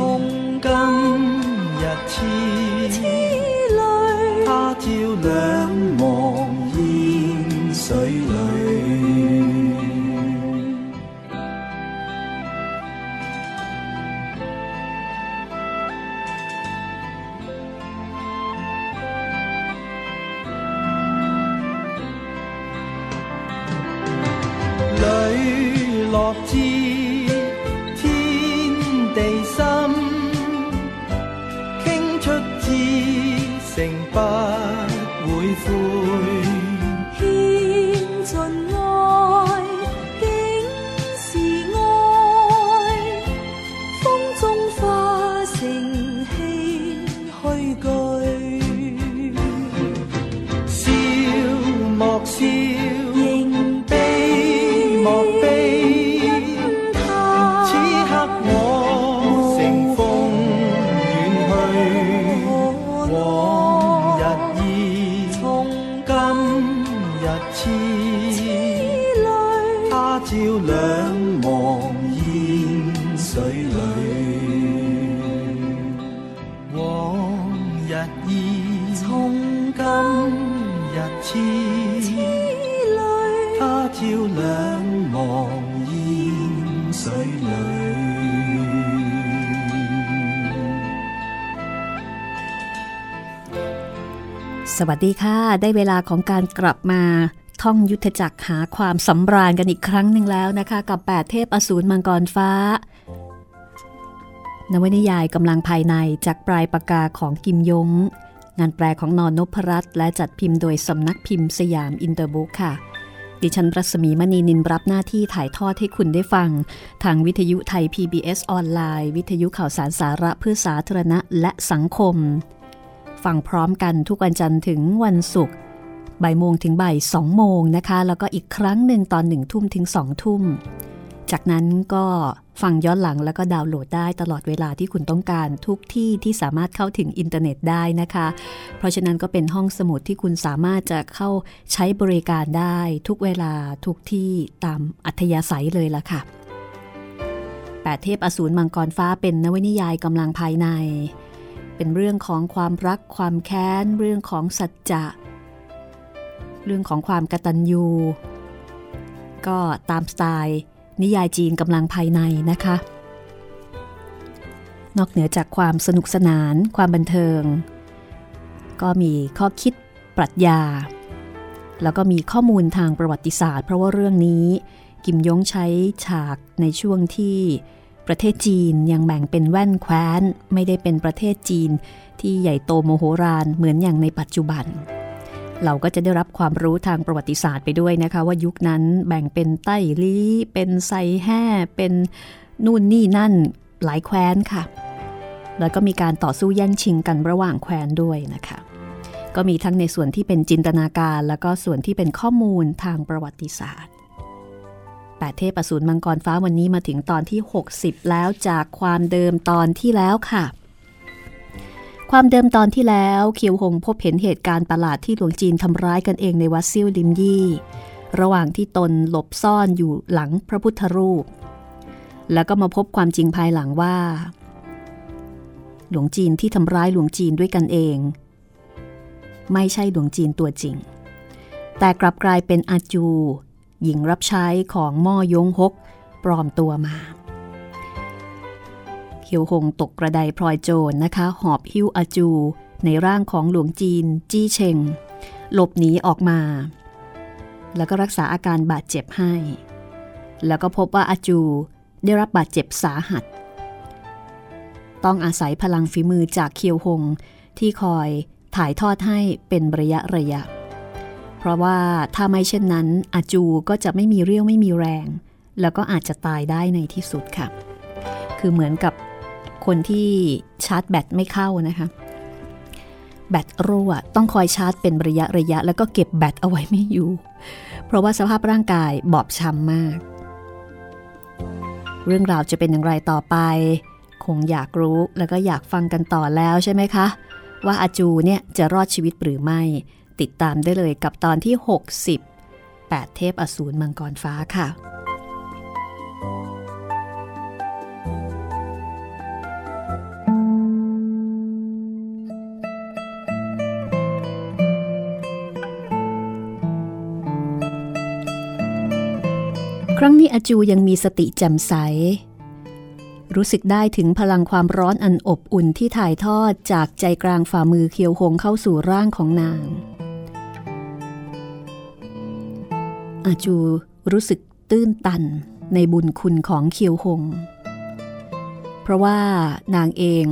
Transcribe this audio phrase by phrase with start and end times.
[0.00, 0.18] 冲
[0.62, 0.70] 今
[1.76, 2.90] 日天，
[4.46, 4.86] 他照
[5.22, 5.49] 亮。
[94.82, 97.02] สวัสดีค่ะ ได้เวลาของการกลับมา
[97.62, 102.50] ท่องยุทธจักรหาความสำราญกันอีกครั้งหนึ่งแล้วนะคะ กับ8เทพอสูรมังกรฟ้า
[104.72, 105.94] นวนิยายกำลังภายใน
[106.26, 107.88] จากปลายปากกาของกิมยง
[108.58, 112.72] งานแปลของนอนนพรัตน์และจัดพิมพ์โดยสำนักพิมพ์สยามอินเตอร์บุ๊กค่ะ
[113.42, 116.50] ดิฉันรัศมีมณีนินรับหน้าที่ถ่ายทอดให้คุณได้ฟัง
[117.04, 122.16] ทางวิทยุไทย PBS ออนไลน์ วิทยุข่าวสารสาระเพื่อสาธารณะและสังคม
[123.24, 125.54] ฟังพร้อมกันทุกวันจันทร์ถึงวันศุกร์
[126.22, 130.42] บ่ายโมงถึงบ่ายสองโมงนะคะ แล้วก็อีกครั้งหนึ่งตอนหนึ่งทุ่มถึงสองทุ่ม
[131.30, 132.04] จากนั้นก็
[132.62, 138.26] ฟังย้อนหลังแล้วก็ดาวน์โหลดได้ตลอดเวลาที่คุณต้องการทุกที่ที่สามารถเข้าถึงอินเทอร์เน็ตได้นะคะ
[138.78, 141.30] เพราะฉะนั้นก็เป็นห้องสมุดที่คุณสามารถจะเข้า
[141.72, 143.52] ใช้บริการได้ทุกเวลา
[143.86, 144.30] ทุกที่
[144.64, 146.20] ตามอัธยาศัยเลยล่ะค่ะ
[147.82, 150.68] แปดเทพอสูรมังกรฟ้าเป็นนวนิยายกำลังภายใน
[151.82, 155.04] เป็นเรื่องของความรักความแค้น เรื่องของสัจจะ
[156.64, 157.86] เรื่องของความกตัญญู
[159.46, 159.58] ก็
[159.90, 160.60] ตามสไตล์
[161.02, 162.20] นิยายจีนกำลังภายใน
[162.50, 162.76] นะคะ
[164.98, 167.42] นอกเหนือจากความสนุกสนาน ความบันเทิง
[168.82, 169.74] ก็มีข้อคิด
[170.16, 170.60] ปรัชญา
[171.82, 174.46] แล้วก็มีข้อมูลทางประวัติศาสตร์ เพราะว่าเรื่องนี้
[175.04, 175.66] กิมยงใช้
[176.04, 177.38] ฉากในช่วงที่
[178.12, 180.22] ประเทศจีนยังแบ่งเป็นแว่นแคว้น
[180.54, 181.70] ไม่ได้เป็นประเทศจีน
[182.20, 184.64] ที่ใหญ่โตโมโหรานเหมือนอย่างในปัจจุบัน
[185.64, 190.92] เราก็จะได้รับความรู้ทางประวัติศาสตร์ไปด้วยนะคะ ว่ายุคนั้นแบ่งเป็นใต้ลี้เป็นไซ
[191.24, 191.42] แห่
[191.76, 191.92] เป็น
[192.64, 193.32] นู่นนี่นั่น
[193.84, 194.62] หลายแคว้นค่ะ
[195.58, 198.58] แล้วก็มีการต่อสู้แย่งชิงกันระหว่างแคว้นด้วยนะคะ
[199.36, 203.92] ก็มีทั้งในส่วนที่เป็นจินตนาการ แล้วก็ส่วนที่เป็นข้อมูลทางประวัติศาสตร์
[205.20, 207.40] แปดเทพอสูรมังกรฟ้าวันนี้มาถึงตอนที่
[207.74, 210.44] 60 แล้วจากความเดิมตอนที่แล้วค่ะ
[212.10, 217.46] ความเดิมตอนที่แล้วเคียวหงพบเห็นเหตุการณ์ประหลาดที่หลวงจีนทำร้ายกันเองในวัดซิ่วลิมยี่
[218.20, 221.24] ระหว่างที่ตนหลบซ่อนอยู่หลังพระพุทธรูป
[222.32, 223.96] แล้วก็มาพบความจริงภายหลังว่า
[225.90, 227.96] หลวงจีนที่ทำร้ายหลวงจีนด้วยกันเอง
[229.52, 230.74] ไม่ใช่หลวงจีนตัวจริง
[231.78, 233.06] แต่กลับกลายเป็นอาจู
[233.82, 235.72] หญิงรับใช้ของม่อยงฮก
[236.24, 236.96] ปลอมตัวมา
[239.22, 242.28] เขียวหงตกกระไดพลอยโจรนะคะ หอบหิ้วอาจู
[242.84, 244.76] ในร่างของหลวงจีน จี้เชง
[245.52, 246.40] หลบหนีออกมา
[247.76, 249.34] แล้วก็รักษาอาการบาดเจ็บให้
[250.46, 251.40] แล้วก็พบว่าอาจู
[252.04, 253.24] ได้รับบาดเจ็บสาหัส
[255.04, 257.02] ต้องอาศัยพลังฝีมือจากเคียวหง
[257.58, 258.08] ที่คอย
[258.56, 260.40] ถ่ายทอดให้เป็นระยะระยะ
[261.40, 261.76] เพราะว่า
[262.14, 265.06] ถ้าไม่เช่นนั้น อาจูก็จะไม่มีเรี่ยวไม่มีแรง
[265.60, 267.46] แล้วก็อาจจะตายได้ในที่สุดค่ะ
[268.38, 268.94] คือเหมือนกับ
[269.66, 270.08] คนที่
[270.64, 271.86] ชาร์จแบตไม่เข้านะคะ
[273.30, 277.10] แบตรั่วต้องคอยชาร์จเป็นระยะระยะ แล้วก็เก็บแบตเอาไว้ไม่อยู่
[277.86, 279.96] เพราะว่าสภาพร่างกายบอบช้ำมาก
[282.06, 283.36] เรื่องราวจะเป็นอย่างไรต่อไป
[284.24, 287.06] คงอยากรู้แล้วก็อยากฟังกันต่อแล้วใช่ไหมคะ
[287.66, 289.60] ว่าอาจูเนี่ยจะรอดชีวิตหรือไม่
[290.20, 291.54] ติดตามได้เลยกับตอนที่
[292.38, 294.68] 60 8 เทพอสูรมังกรฟ้าค่ะ
[310.02, 311.72] ครั้งนี้อาจูยังมีสติแจ่มใส
[313.36, 319.64] รู้สึกได้ถึงพลังความร้อนอันอบอุ่นที่ถ่ายทอดจากใจกลางฝ่ามือเคียวหงเข้าสู่ร่างของนาง
[323.26, 323.56] อาจู
[324.12, 324.40] รู้สึก
[324.70, 325.22] ตื้นตัน
[325.74, 327.22] ในบุญคุณของเคียวหง
[328.82, 329.18] เพราะว่า
[329.74, 330.26] นางเอง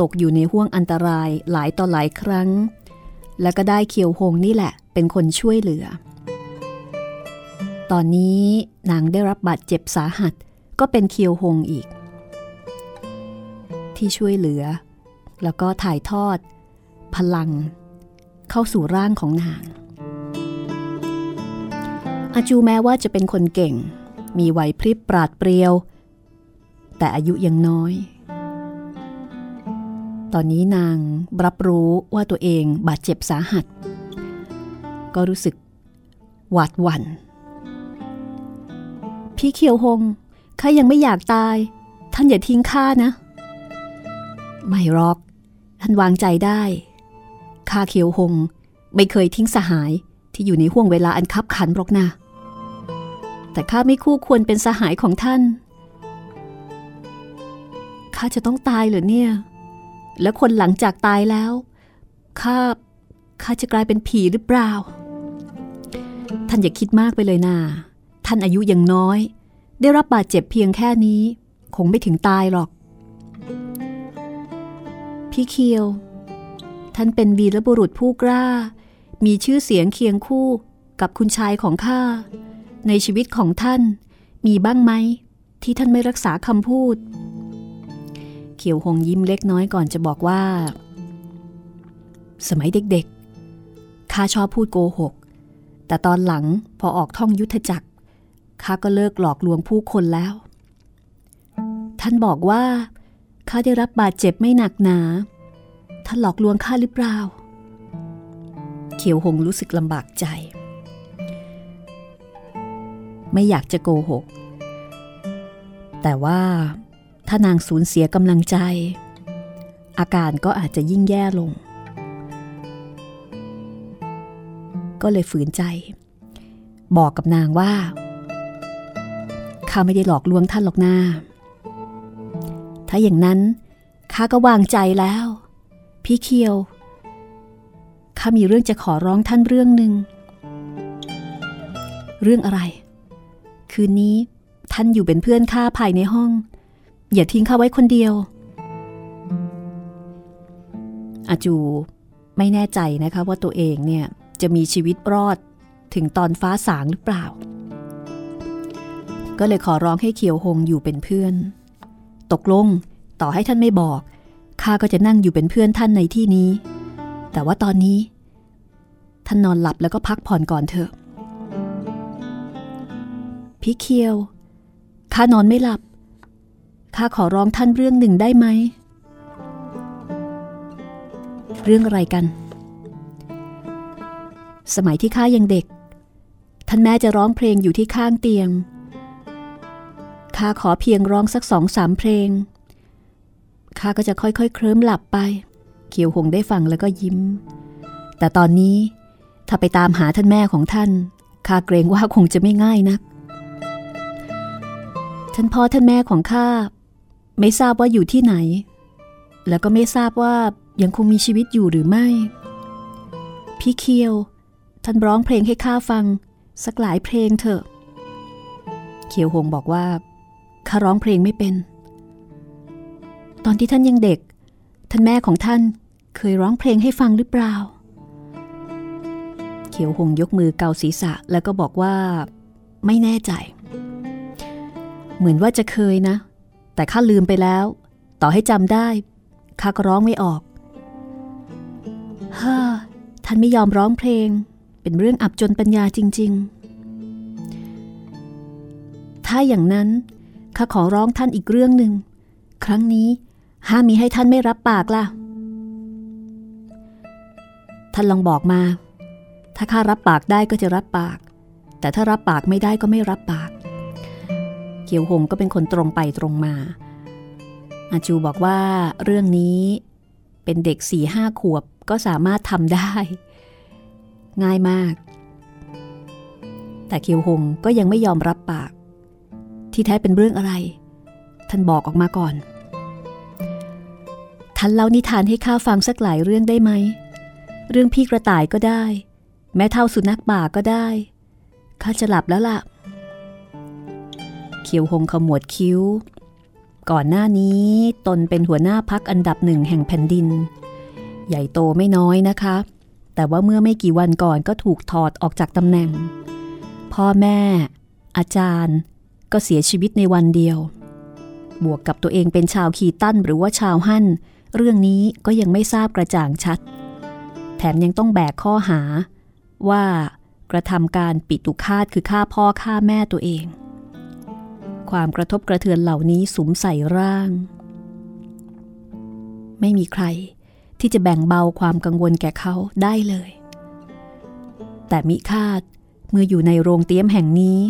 [0.00, 2.48] ตกอยู่ในห่วงอันตรายหลายต่อหลายครั้ง
[3.42, 5.84] และก็ได้เคียวหงนี่แหละ เป็นคนช่วยเหลือ
[7.90, 8.42] ตอนนี้
[8.90, 10.32] นางได้รับบาดเจ็บสาหัส
[10.80, 11.86] ก็เป็นเคียวหงอีก
[13.96, 14.62] ที่ช่วยเหลือ
[15.42, 16.38] แล้วก็ถ่ายทอด
[17.14, 17.50] พลัง
[18.50, 19.62] เข้าสู่ร่างของนาง
[22.38, 23.74] อาจูแม้ว่าจะเป็นคนเก่ง
[24.38, 25.72] มีไหวพริบปราดเปรียว
[26.98, 27.92] แต่อายุยังน้อย
[30.32, 30.98] ตอนนี้นาง
[31.44, 33.64] รับรู้ว่าตัวเองบาดเจ็บสาหัส
[35.14, 35.54] ก็รู้สึก
[36.52, 37.02] หวาดหวัน่น
[39.36, 40.00] พี่เขียวหง
[40.60, 41.56] ข้ายังไม่อยากตาย
[42.14, 43.10] ท่านอย่าทิ้งข้านะ
[44.68, 45.18] ไม่รอก
[45.80, 46.62] ท่านวางใจได้
[47.70, 48.32] ข้าเขียวหง
[48.94, 49.92] ไม่เคยทิ้งสหาย
[50.34, 52.06] ที่อยู่ในห่วงเวลาอันคับขันหรอกนะ
[53.56, 55.42] แต่ข้าไม่คู่ควรเป็นสหายของท่าน
[58.16, 59.30] ข้าจะต้องตายเหรอเนี่ย
[60.22, 61.52] แล้วคนหลังจากตายแล้ว
[62.40, 62.56] ข้า
[63.42, 64.70] ข้าจะกลายเป็นผีหรือเปล่า
[66.48, 67.56] ท่านอย่าคิดมากไปเลยนา
[68.26, 69.18] ท่านอายุยังน้อย
[69.80, 71.22] ได้รับบาดเจ็บเพียงแค่นี้
[71.76, 72.68] คงไม่ถึงตายหรอก
[75.30, 75.84] พี่เคียว
[76.96, 78.44] ท่านเป็นวีรบุรุษผู้กล้า
[79.24, 80.48] มีชื่อเสียงเคียงคู่
[81.00, 82.00] กับคุณชายของข้า
[82.88, 83.80] ในชีวิตของท่าน
[84.46, 84.92] มีบ้างไหม
[85.62, 86.96] ที่ท่านไม่รักษาคำพูด
[88.56, 90.42] เขียวหงยิ้มเล็กน้อยก่อนจะบอกว่า
[92.48, 95.12] สมัยเด็กๆข้าชอบพูดโกหก
[95.86, 96.44] แต่ตอนหลัง
[96.80, 97.86] พอออกท่องยุทธจักร
[98.62, 100.32] ข้าก็เลิกหลอกลวงผู้คนแล้ว
[102.00, 102.62] ท่านบอกว่า
[103.48, 104.98] ข้าได้รับบาดเจ็บไม่หนักหนา
[106.06, 107.16] ท่านหลอกลวงข้าหรือเปล่า
[108.96, 110.26] เขียวหงรู้สึกลำบากใจ
[113.32, 114.24] ไม่อยากจะโกหก
[116.02, 116.40] แต่ว่า
[117.28, 118.56] ถ้านางสูญเสียกำลังใจ
[119.98, 121.50] อาการก็อาจจะยิ่งแย่ลง
[125.02, 125.62] ก็เลยฝืนใจ
[126.96, 127.72] บอกกับนางว่า
[129.70, 130.96] ข้าไม่ได้หลอกลวงท่านหรอกหน้า
[132.88, 133.38] ถ้าอย่างนั้น
[134.12, 135.24] ข้าก็วางใจแล้ว
[136.04, 136.54] พี่เคียว
[138.18, 139.92] ข้ามีเรื่องจะขอร้องท่านเรื่องหนึ่ง
[142.22, 142.60] เรื่องอะไร
[143.72, 144.16] คืนนี้
[144.72, 146.30] ท่านอยู่เป็นเพื่อนข้าภายในห้อง
[147.14, 148.12] อย่าทิ้งข้าไว้คนเดียว
[151.28, 151.56] อาจู
[152.38, 154.06] ไม่แน่ใจนะคะว่าตัวเองเนี่ย
[154.40, 155.36] จะมีชีวิตรอด
[155.94, 157.24] ถึงตอนฟ้าสางหรือเปล่า
[159.38, 161.34] ก็เลยขอร้องให้เขียวหงอยู่เป็นเพื่อน
[162.32, 162.66] ตกลง
[163.20, 164.00] ต่อให้ท่านไม่บอก
[164.62, 166.50] ข้าก็จะนั่งอยู่เป็นเพื่อนท่านในที่นี้
[167.32, 167.98] แต่ว่าตอนนี้
[169.26, 170.90] ท่านนอนหลับแล้วก็พักผ่อนก่อนเถอะ
[173.68, 174.14] พี่เคียว
[175.14, 175.80] ข้านอนไม่หลับ
[176.96, 178.46] ข้าขอร้องท่านเรื่องหนึ่งได้ไหม
[181.64, 182.24] เรื่องอะไรกัน
[184.74, 185.64] สมัยที่ข้ายังเด็ก
[186.68, 188.48] ท่านแม่จะร้องเพลงอยู่ที่ข้างเตียง
[190.36, 192.28] ข้าขอเพียงร้องสักสองสามเพลง
[193.78, 195.18] ข้าก็จะค่อยๆ เคลิ้มหลับไป
[195.90, 197.18] เขียวหงได้ฟังแล้วก็ยิ้ม
[198.18, 198.76] แต่ตอนนี้
[199.48, 200.90] ถ้าไปตามหาท่านแม่ของท่าน
[201.46, 203.00] ข้าเกรงว่าคงจะไม่ง่ายนัก
[205.38, 206.48] ท่านพ่อท่านแม่ของข้า
[207.40, 208.34] ไม่ทราบว่าอยู่ที่ไหน
[209.48, 210.34] แล้วก็ไม่ทราบว่า
[210.82, 212.06] ยังคงมีชีวิตอยู่หรือไม่
[213.60, 214.14] พี่เคียว
[214.84, 216.04] ท่านร้องเพลงให้ข้าฟัง
[216.64, 217.62] สักหลายเพลงเถอะ
[219.08, 219.86] เขียวหงบอกว่า
[220.68, 221.54] ข้าร้องเพลงไม่เป็น
[223.44, 224.18] ตอนที่ท่านยังเด็ก
[224.90, 225.60] ท่านแม่ของท่าน
[226.16, 227.54] เคยร้องเพลงให้ฟังหรือเปล่า
[229.70, 231.94] เขียวหงยกมือเกาศีรษะแล้วก็บอกว่า
[232.86, 233.32] ไม่แน่ใจ
[235.18, 236.16] เหมือนว่าจะเคยนะ
[236.74, 237.64] แต่ข้าลืมไปแล้ว
[238.22, 238.88] ต่อให้จำได้
[239.60, 240.40] ข้าก็ร้องไม่ออก
[242.40, 242.58] ฮ่า
[243.24, 244.28] ท่านไม่ยอมร้องเพลง
[244.82, 246.32] เป็นเรื่องอับจนปัญญาจริง
[248.38, 249.88] ๆ ถ้าอย่างนั้น
[250.56, 251.92] ข้าขอร้องท่านอีกเรื่องหนึ่ง
[252.64, 253.08] ครั้งนี้
[253.68, 255.04] ห้ามมีให้ท่านไม่รับปากล่ะ
[257.94, 258.60] ท่านลองบอกมา
[259.56, 261.18] ถ้าข้ารับปากได้ก็จะรับปาก
[261.80, 263.50] แต่ถ้ารับปากไม่ได้ก็ไม่รับปาก
[264.86, 266.54] เขียวหงก็เป็นคนตรงไปตรงมา
[267.90, 268.58] อาจูบอกว่า
[269.04, 269.60] เรื่องนี้
[270.44, 272.90] เป็นเด็กสี่ห้าขวบก็สามารถทำได้
[274.42, 274.94] ง่ายมาก
[276.88, 278.70] แต่เขียวหงก็ยังไม่ยอมรับปาก
[279.72, 280.52] ที่แท้เป็นเรื่องอะไร
[281.50, 282.34] ท่านบอกออกมาก่อน
[284.58, 286.70] ท่านเล่านิทานให้ข้าฟังสักหลายเรื่องได้ไหม
[287.70, 288.82] เรื่องพี่กระต่ายก็ได้
[289.56, 290.86] แม่เท่าสุนัขป่าก็ได้
[291.82, 292.58] ข้าจะหลับแล้วล่ะ
[294.66, 295.80] เขียวหงขมวดคิ้ว
[296.90, 297.64] ก่อนหน้านี้
[298.06, 300.26] ตนเป็นหัวหน้าพักอันดับหนึ่งแห่งแผ่นดิน
[301.28, 302.56] ใหญ่โตไม่น้อยนะคะ
[303.14, 305.90] แต่ว่าเมื่อไม่กี่วันก่อนก็ถูกถอดออกจากตำแหน่ง
[306.92, 307.38] พ่อแม่
[308.16, 308.76] อาจารย์
[309.32, 310.58] ก็เสียชีวิตในวันเดียว
[311.64, 314.04] บวกกับตัวเองเป็นชาวขีตั้นหรือว่าชาวหั่น
[314.56, 316.58] เรื่องนี้ก็ยังไม่ทราบกระจ่างชัด
[317.56, 318.80] แถมยังต้องแบกข้อหา
[319.68, 319.84] ว่า
[320.50, 323.44] กระทำการปิตุคาตคือฆ่าพ่อฆ่าแม่ตัวเอง
[324.90, 327.30] ความกระทบกระเทือนเหล่านี้สุมใส่ร่าง
[329.60, 330.04] ไม่มีใคร
[330.80, 333.30] ที่จะแบ่งเบาความกังวลแก่เขาได้เลย
[334.88, 335.60] แต่มิคาด
[336.10, 337.60] เมื่ออยู่ในโรงเตี้ยมแห่งนี้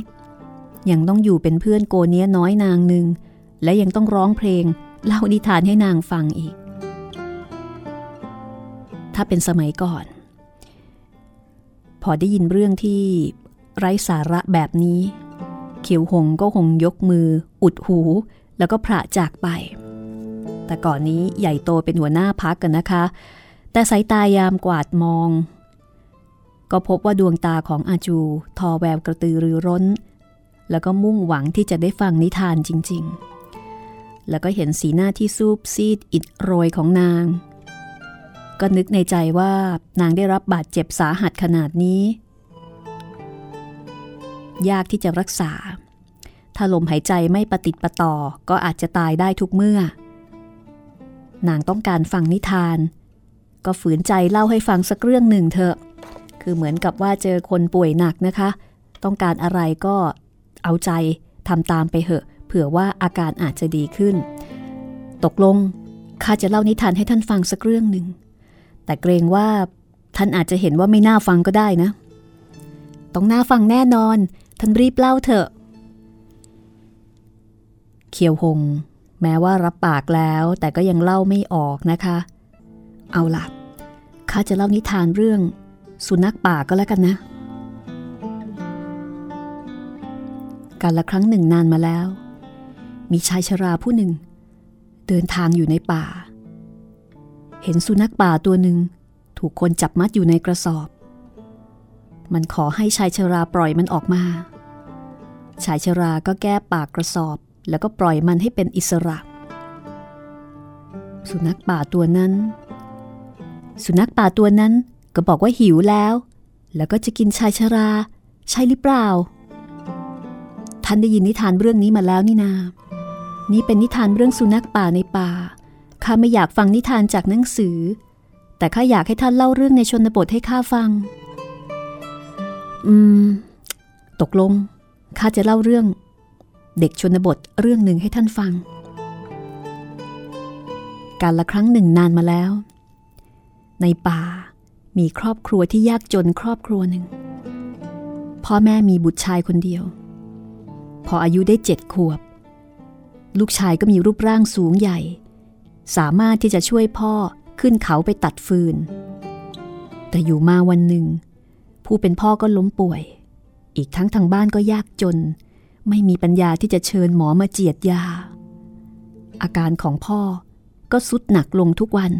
[0.91, 3.07] ยังต้องอยู่เป็นเพื่อนโกเนี้ยน้อยนางหนึ่ง
[3.63, 4.65] และยังต้องร้องเพลง
[5.07, 6.55] เล่านิทานให้นางฟังอีก
[9.15, 10.05] ถ้าเป็นสมัยก่อน
[12.03, 13.03] พอได้ยินเรื่องที่
[13.79, 15.01] ไร้สาระแบบนี้
[15.89, 17.27] เขียวหงก็คงยกมือ
[17.63, 18.01] อุดหู
[18.59, 19.47] แล้วก็พระจากไป
[20.67, 23.05] แต่ก่อนนี้ใหญ่โตเป็นหัวหน้าพักกันนะคะ
[23.73, 25.31] แต่สายตายามกวาดมอง
[26.71, 28.19] ก็พบว่าดวงตาของอาจู
[28.59, 29.85] ทอแววกระตือรือร้น
[30.71, 33.03] แล้วก็มุ่งหวังที่จะได้ฟังนิทานจริง
[33.67, 37.25] ๆ แล้วก็เห็นสีหน้าที่ซูบซีดอิดโรยของนาง
[38.61, 39.53] ก็นึกในใจว่า
[40.01, 42.03] นางได้รับบาดเจ็บสาหัสขนาดนี้
[44.71, 45.53] ยากที่จะรักษา
[46.57, 48.15] ถ้าลมหายใจไม่ปฏิติดประต่อ
[48.51, 49.81] ก็อาจจะตายได้ทุกเมื่อ
[51.49, 52.79] นางต้องการฟังนิทาน
[53.65, 55.77] ก็ฝืนใจเล่าให้ฟังสักเรื่องหนึ่งเถอะ
[56.43, 58.49] คือเหมือนกับว่าเจอคนป่วยหนักนะคะ
[59.05, 59.97] ต้องการอะไรก็
[60.65, 60.91] เอาใจ
[61.49, 64.15] ทำตามไปเหอะ เผื่อว่าอาการอาจจะดีขึ้น
[65.25, 65.57] ตกลง
[66.23, 68.07] ข้าจะเล่านิทานให้ท่านฟังสักเรื่องหนึ่ง
[68.85, 69.47] แต่เกรงว่า
[70.17, 71.91] ท่านอาจจะเห็นว่าไม่น่าฟังก็ได้นะ
[73.15, 74.19] ต้องน่าฟังแน่นอน
[74.59, 75.47] ท่านรีบเล่าเถอะ
[78.11, 78.61] เขียวหง
[79.23, 82.17] แม้ว่ารับปากแล้วแต่ก็ยังเล่าไม่ออกนะคะ
[83.13, 83.45] เอาล่ะ
[84.31, 85.41] ข้าจะเล่านิทานเรื่อง
[86.07, 87.15] สุนัขป่าก็แล้วกันนะ
[90.83, 92.07] การละครั้งหนึ่งนานมาแล้ว
[93.13, 94.11] มีชายชราผู้หนึ่ง
[95.09, 96.05] เดินทางอยู่ในป่า
[97.63, 98.77] เห็นสุนัขป่าตัวหนึ่ง
[99.39, 100.89] ถูกคนจับมัดอยู่ในกระสอบ
[102.35, 104.23] มันขอให้ชายชราปล่อยมันออกมา
[105.65, 107.37] ชายชราก็แก้ปากกระสอบ
[107.69, 109.19] แล้วก็ปล่อยมันให้เป็นอิสระ
[111.29, 112.33] สุนัขป่าตัวนั้น
[113.85, 114.73] สุนัขป่าตัวนั้น
[115.15, 116.15] ก็บอกว่าหิวแล้ว
[116.77, 117.89] แล้วก็จะกินชายชรา
[118.51, 119.07] ใช่หรือเปล่า
[120.85, 122.53] ท่านได้ยินนิทานเรื่องนี้มาแล้วนี่นา
[123.53, 125.31] นี่เป็นนิทานเรื่องสุนัขป่าในป่า
[126.05, 127.79] ข้าไม่อยากฟังนิทานจากหนังสือ
[128.59, 130.89] แต่ข้าอยากให้ท่านเล่าเรื่องในชนบทให้ข้าฟัง
[132.87, 133.25] อืม
[134.21, 134.53] ตกลง
[135.19, 135.87] ข้าจะเล่าเรื่อง
[136.81, 138.53] เด็กชนบทเรื่องหนึ่งให้ท่านฟัง
[141.23, 142.51] การละครั้งหนึ่งนานมาแล้ว
[143.83, 144.21] ในป่า
[144.99, 147.05] มีครอบครัวที่ยากจนครอบครัวหนึ่ง
[148.45, 149.83] พ่อแม่มีบุตรชายคนเดียว
[151.07, 152.21] พออายุได้เจ็ดขวบ
[153.39, 154.99] ลูกชายก็มีรูปร่างสูงใหญ่
[155.97, 157.13] สามารถที่จะช่วยพ่อ
[157.61, 158.77] ขึ้นเขาไปตัดฟืน
[160.11, 161.07] แต่อยู่มาวันหนึ่ง
[161.87, 163.03] ผู้เป็นพ่อก็ล้มป่วย
[163.77, 165.17] อีกทั้งทางบ้านก็ยากจน
[165.89, 168.03] ไม่มีปัญญาที่จะเชิญหมอมาเจียดยา
[169.43, 170.21] อาการของพ่อ
[170.93, 172.13] ก็สุดหนักลงทุกวัน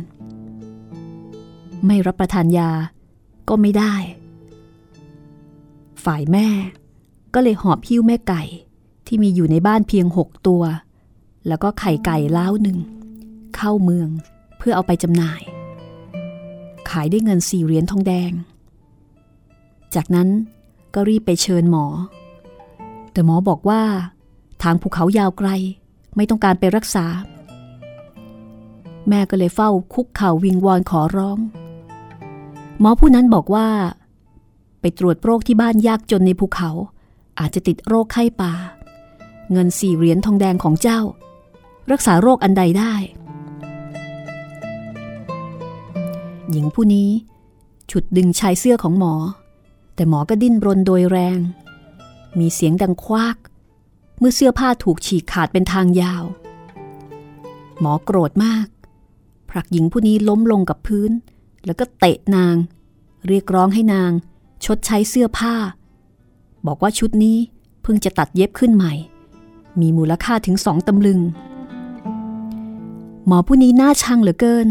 [1.87, 2.71] ไม่รับประทานยา
[3.49, 3.95] ก็ไม่ได้
[6.05, 6.49] ฝ่ายแม่
[7.35, 8.43] ก็เลยหอบหิ้วแม่ไก่
[9.07, 10.63] ที่มีอยู่ในบ้านเพียงหกตัว
[11.47, 12.79] แล้วก็ไข่ไก่ล้าวหนึ่ง
[13.57, 14.09] เข้าเมือง
[14.59, 15.43] เพื่อเอาไปจำหน่าย
[16.91, 18.33] ขายได้เงินสี่เหรียญทองแดง
[19.97, 20.29] จากนั้น
[20.95, 21.87] ก็รีบไปเชิญหมอ
[23.13, 23.83] แต่หมอบอกว่า
[24.63, 25.49] ทางภูเขายาวไกล
[26.17, 27.07] ไม่ต้องการไปรักษา
[29.09, 31.39] แม่ก็เลยเฝ้าคุกเข่าวิงวอนขอร้อง
[32.81, 33.69] หมอผู้นั้นบอกว่า
[34.81, 36.71] ไปตรวจโรคที่บ้านยากจนในภูเขา
[37.39, 38.53] อาจจะติดโรคไข้ป่า
[39.53, 41.01] เงินสี่เหรียญทองแดงของเจ้า
[41.93, 42.95] รักษาโรคอันใดได้
[46.51, 47.11] หญิงผู้นี้
[47.91, 49.15] ฉุดดึงชายเสื้อของหมอ
[49.97, 51.39] แต่หมอก็ดิ้นรนโดยแรง
[52.39, 53.37] มีเสียงดังควัก
[54.19, 56.25] เมื่อเสื้อผ้าถูกฉีกขาดเป็นทางยาว
[57.81, 58.67] หมอโกรธมาก
[59.51, 61.11] ผลักหญิงผู้นี้ล้มลงกับพื้น
[61.65, 62.57] แล้วก็เตะนาง
[63.27, 64.11] เรียกร้องให้นาง
[64.65, 65.55] ชดใช้เสื้อผ้า
[66.67, 67.39] บอกว่าชุดนี้
[67.83, 68.93] เพิ่งจะตัดเย็บขึ้นใหม่
[69.81, 71.21] มีมูลค่าถึงสองตำลึง
[73.27, 74.69] หมอผู้นี้น่าชังเหลือเกิน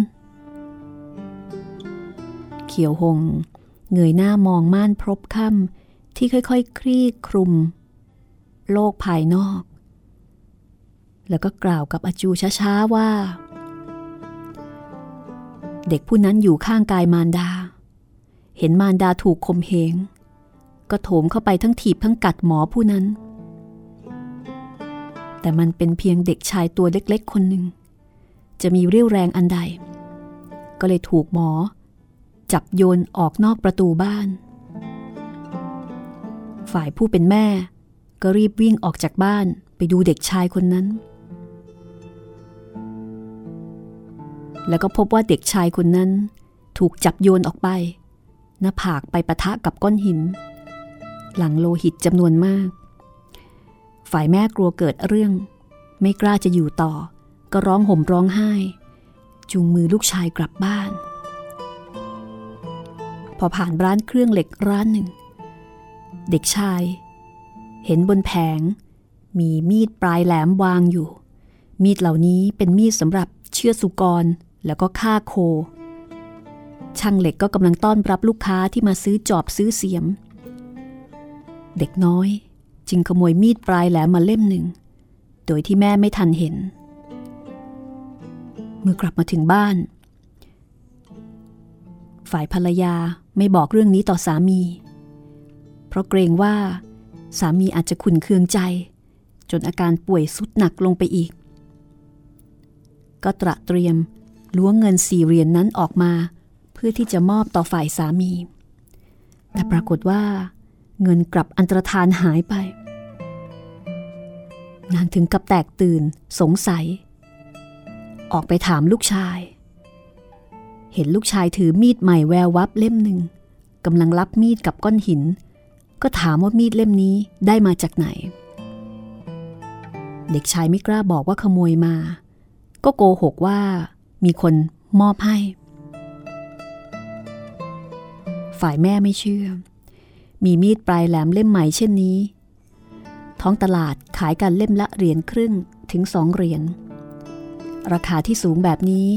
[2.68, 3.20] เขียวหง
[3.94, 7.52] เงยหน้ามองม่านพรบค่ำที่ค่อยๆคลี่คลุม
[8.72, 9.62] โลกภายนอก
[11.30, 12.30] แล้วก็กล่าวกับอาจู
[12.60, 13.10] ช้าๆว่า
[15.90, 17.50] เด็กผู้นั้นอยู่ข้างกายมารดา
[18.58, 19.94] เห็นมารดาถูกคมเหง
[20.92, 23.06] ก็โถมเข้าไปทั้งถีบทั้งกัดหมอผู้นั้น
[25.42, 27.64] แต่มันเป็นเพียงเด็กชายตัวเล็กๆ คนหนึ่ง
[28.62, 29.60] จะมีเรี่ยวแรงอันใด
[30.80, 31.50] ก็เลยถูกหมอ
[32.54, 34.28] จับโยนออกนอกประตูบ้าน
[36.72, 37.46] ฝ่ายผู้เป็นแม่
[38.22, 39.46] ก็รีบวิ่งออกจากบ้าน
[39.78, 40.86] ไปดูเด็กชายคนนั้น
[44.70, 46.10] แล้วก็พบว่าเด็กชายคนนั้น
[46.78, 47.68] ถูกจับโยนออกไป
[48.62, 50.20] หน้าผากไปปะทะกับก้อนหิน
[51.38, 52.68] หลังโลหิตจำนวนมาก
[54.12, 55.32] ฝ่ายแม่กลัวเกิดเรื่อง
[56.02, 56.94] ไม่กล้าจะอยู่ต่อ
[57.54, 58.52] ก็ร้องห่มร้องไห้
[59.52, 60.90] จูงมือลูกชายกลับบ้าน
[63.38, 65.08] พอผ่านร้านเครื่องเหล็กร้านหนึ่ง
[66.32, 66.84] เด็กชาย
[67.86, 68.60] เห็นบนแผง
[69.38, 71.08] มีมีดปลายแหลมวางอยู่
[71.84, 74.26] มีดเหล่านี้เป็นมีดสำหรับเชื่อสุกร
[74.66, 75.34] แล้วก็ฆ่าโค
[77.00, 80.06] ช่างเหล็กก็กำลังต้อนรับลูกค้าที่มาซื้อจอบซื้อเสียม
[81.78, 82.28] เด็กน้อย
[82.90, 84.66] จึงขโมยมีดปลายแหลมมาเล่มหนึ่ง
[85.48, 86.56] โดยที่แม่ไม่ทันเห็น
[88.82, 89.76] เมื่อกลับมาถึงบ้าน
[92.32, 92.96] ฝ่ายภรรยา
[93.38, 94.62] ไม่บอกเรื่องนี้ต่อสามี
[95.88, 96.56] เพราะเกรงว่า
[97.40, 98.60] สามีอาจจะขุนเคืองใจ
[99.52, 101.32] จนอาการป่วยสุดหนักลงไปอีก
[103.24, 103.96] ก็ตระเตรียม
[104.58, 106.12] ล้วงเงินสี่เหรียญนนั้นออกมา
[106.74, 108.32] เพื่อที่จะมอบต่อฝ่ายสามี
[109.52, 110.22] แต่ปรากฏว่า
[111.04, 112.54] เงินกลับอันตรธานหายไป
[114.94, 116.02] นางถึงกับแตกตื่น
[116.40, 116.86] สงสัย
[118.34, 119.38] ออกไปถามลูกชาย
[120.96, 123.20] เห็นลูกชายถือมีดใหม่แวววับเล่มหนึ่ง
[123.86, 125.22] กำลังรับมีดกับก้อนหิน
[126.02, 127.16] ก็ถามว่ามีดเล่มนี้
[127.48, 128.08] ได้มาจากไหน
[130.32, 131.96] เด็กชายไม่กล้าบอกว่าขโมยมา
[132.84, 133.60] ก็โกหกว่า
[134.26, 134.54] มีคน
[135.00, 135.38] มอบให้
[138.60, 139.46] ฝ่ายแม่ไม่เชื่อ
[140.44, 142.18] มีมีดปลายแหลมเล่มใหม่เช่นนี้
[143.42, 145.54] ท้องตลาดขายกันเล่มละเหรียญครึ่ง
[145.92, 146.62] ถึงสองเหรียญ
[147.94, 149.08] ราคาที่สูงแบบนี้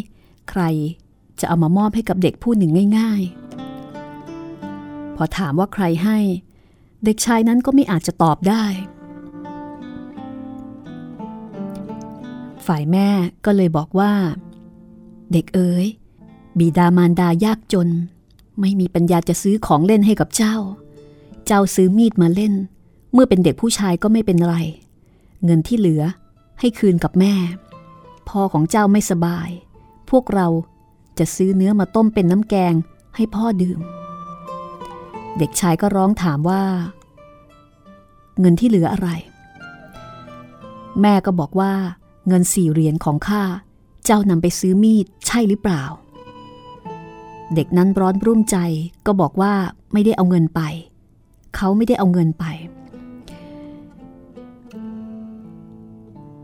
[0.51, 0.63] ใคร
[1.41, 3.23] จะเอามามอบให้กับเด็กผู้หนึ่งง่าย
[4.39, 6.19] ๆ พอถามว่าใครให้
[7.05, 8.65] เด็กชายนั้นก็ไม่อาจจะตอบได้
[12.67, 13.09] ฝ่ายแม่
[13.45, 14.13] ก็เลยบอกว่า
[15.33, 15.87] เด็กเอ๋ย
[16.59, 17.89] บิดามารดายากจน
[18.61, 20.57] ไม่มีปัญญาจะซื้อของเล่นให้กับเจ้า
[21.47, 22.55] เจ้าซื้อมีดมาเล่น
[23.13, 24.57] เมื่อเป็นเด็กผู้ชายก็ไม่เป็นไร
[25.45, 26.03] เงินที่เหลือ
[26.61, 27.35] ให้คืนกับแม่
[28.29, 29.49] พ่อของเจ้าไม่สบาย
[30.11, 30.47] พวกเรา
[31.19, 32.75] จะซื้อเนื้อมาต้มเป็นน้ำแกง
[33.17, 33.81] ให้พ่อดื่ม
[35.39, 36.63] เด็กชายก็ร้องถามว่า
[38.41, 39.09] เงินที่เหลืออะไร
[41.01, 41.73] แม่ก็บอกว่า
[42.29, 43.43] เงินสี่เหรียญของข้า
[44.05, 45.85] เจ้านำไปซื้อมีดใช่หรือเปล่า
[47.55, 48.57] เด็กนั้นร้อนรุ่มใจ
[49.07, 49.53] ก็บอกว่า
[49.93, 50.61] ไม่ได้เอาเงินไป
[51.57, 52.45] เขาไม่ได้เอาเงินไป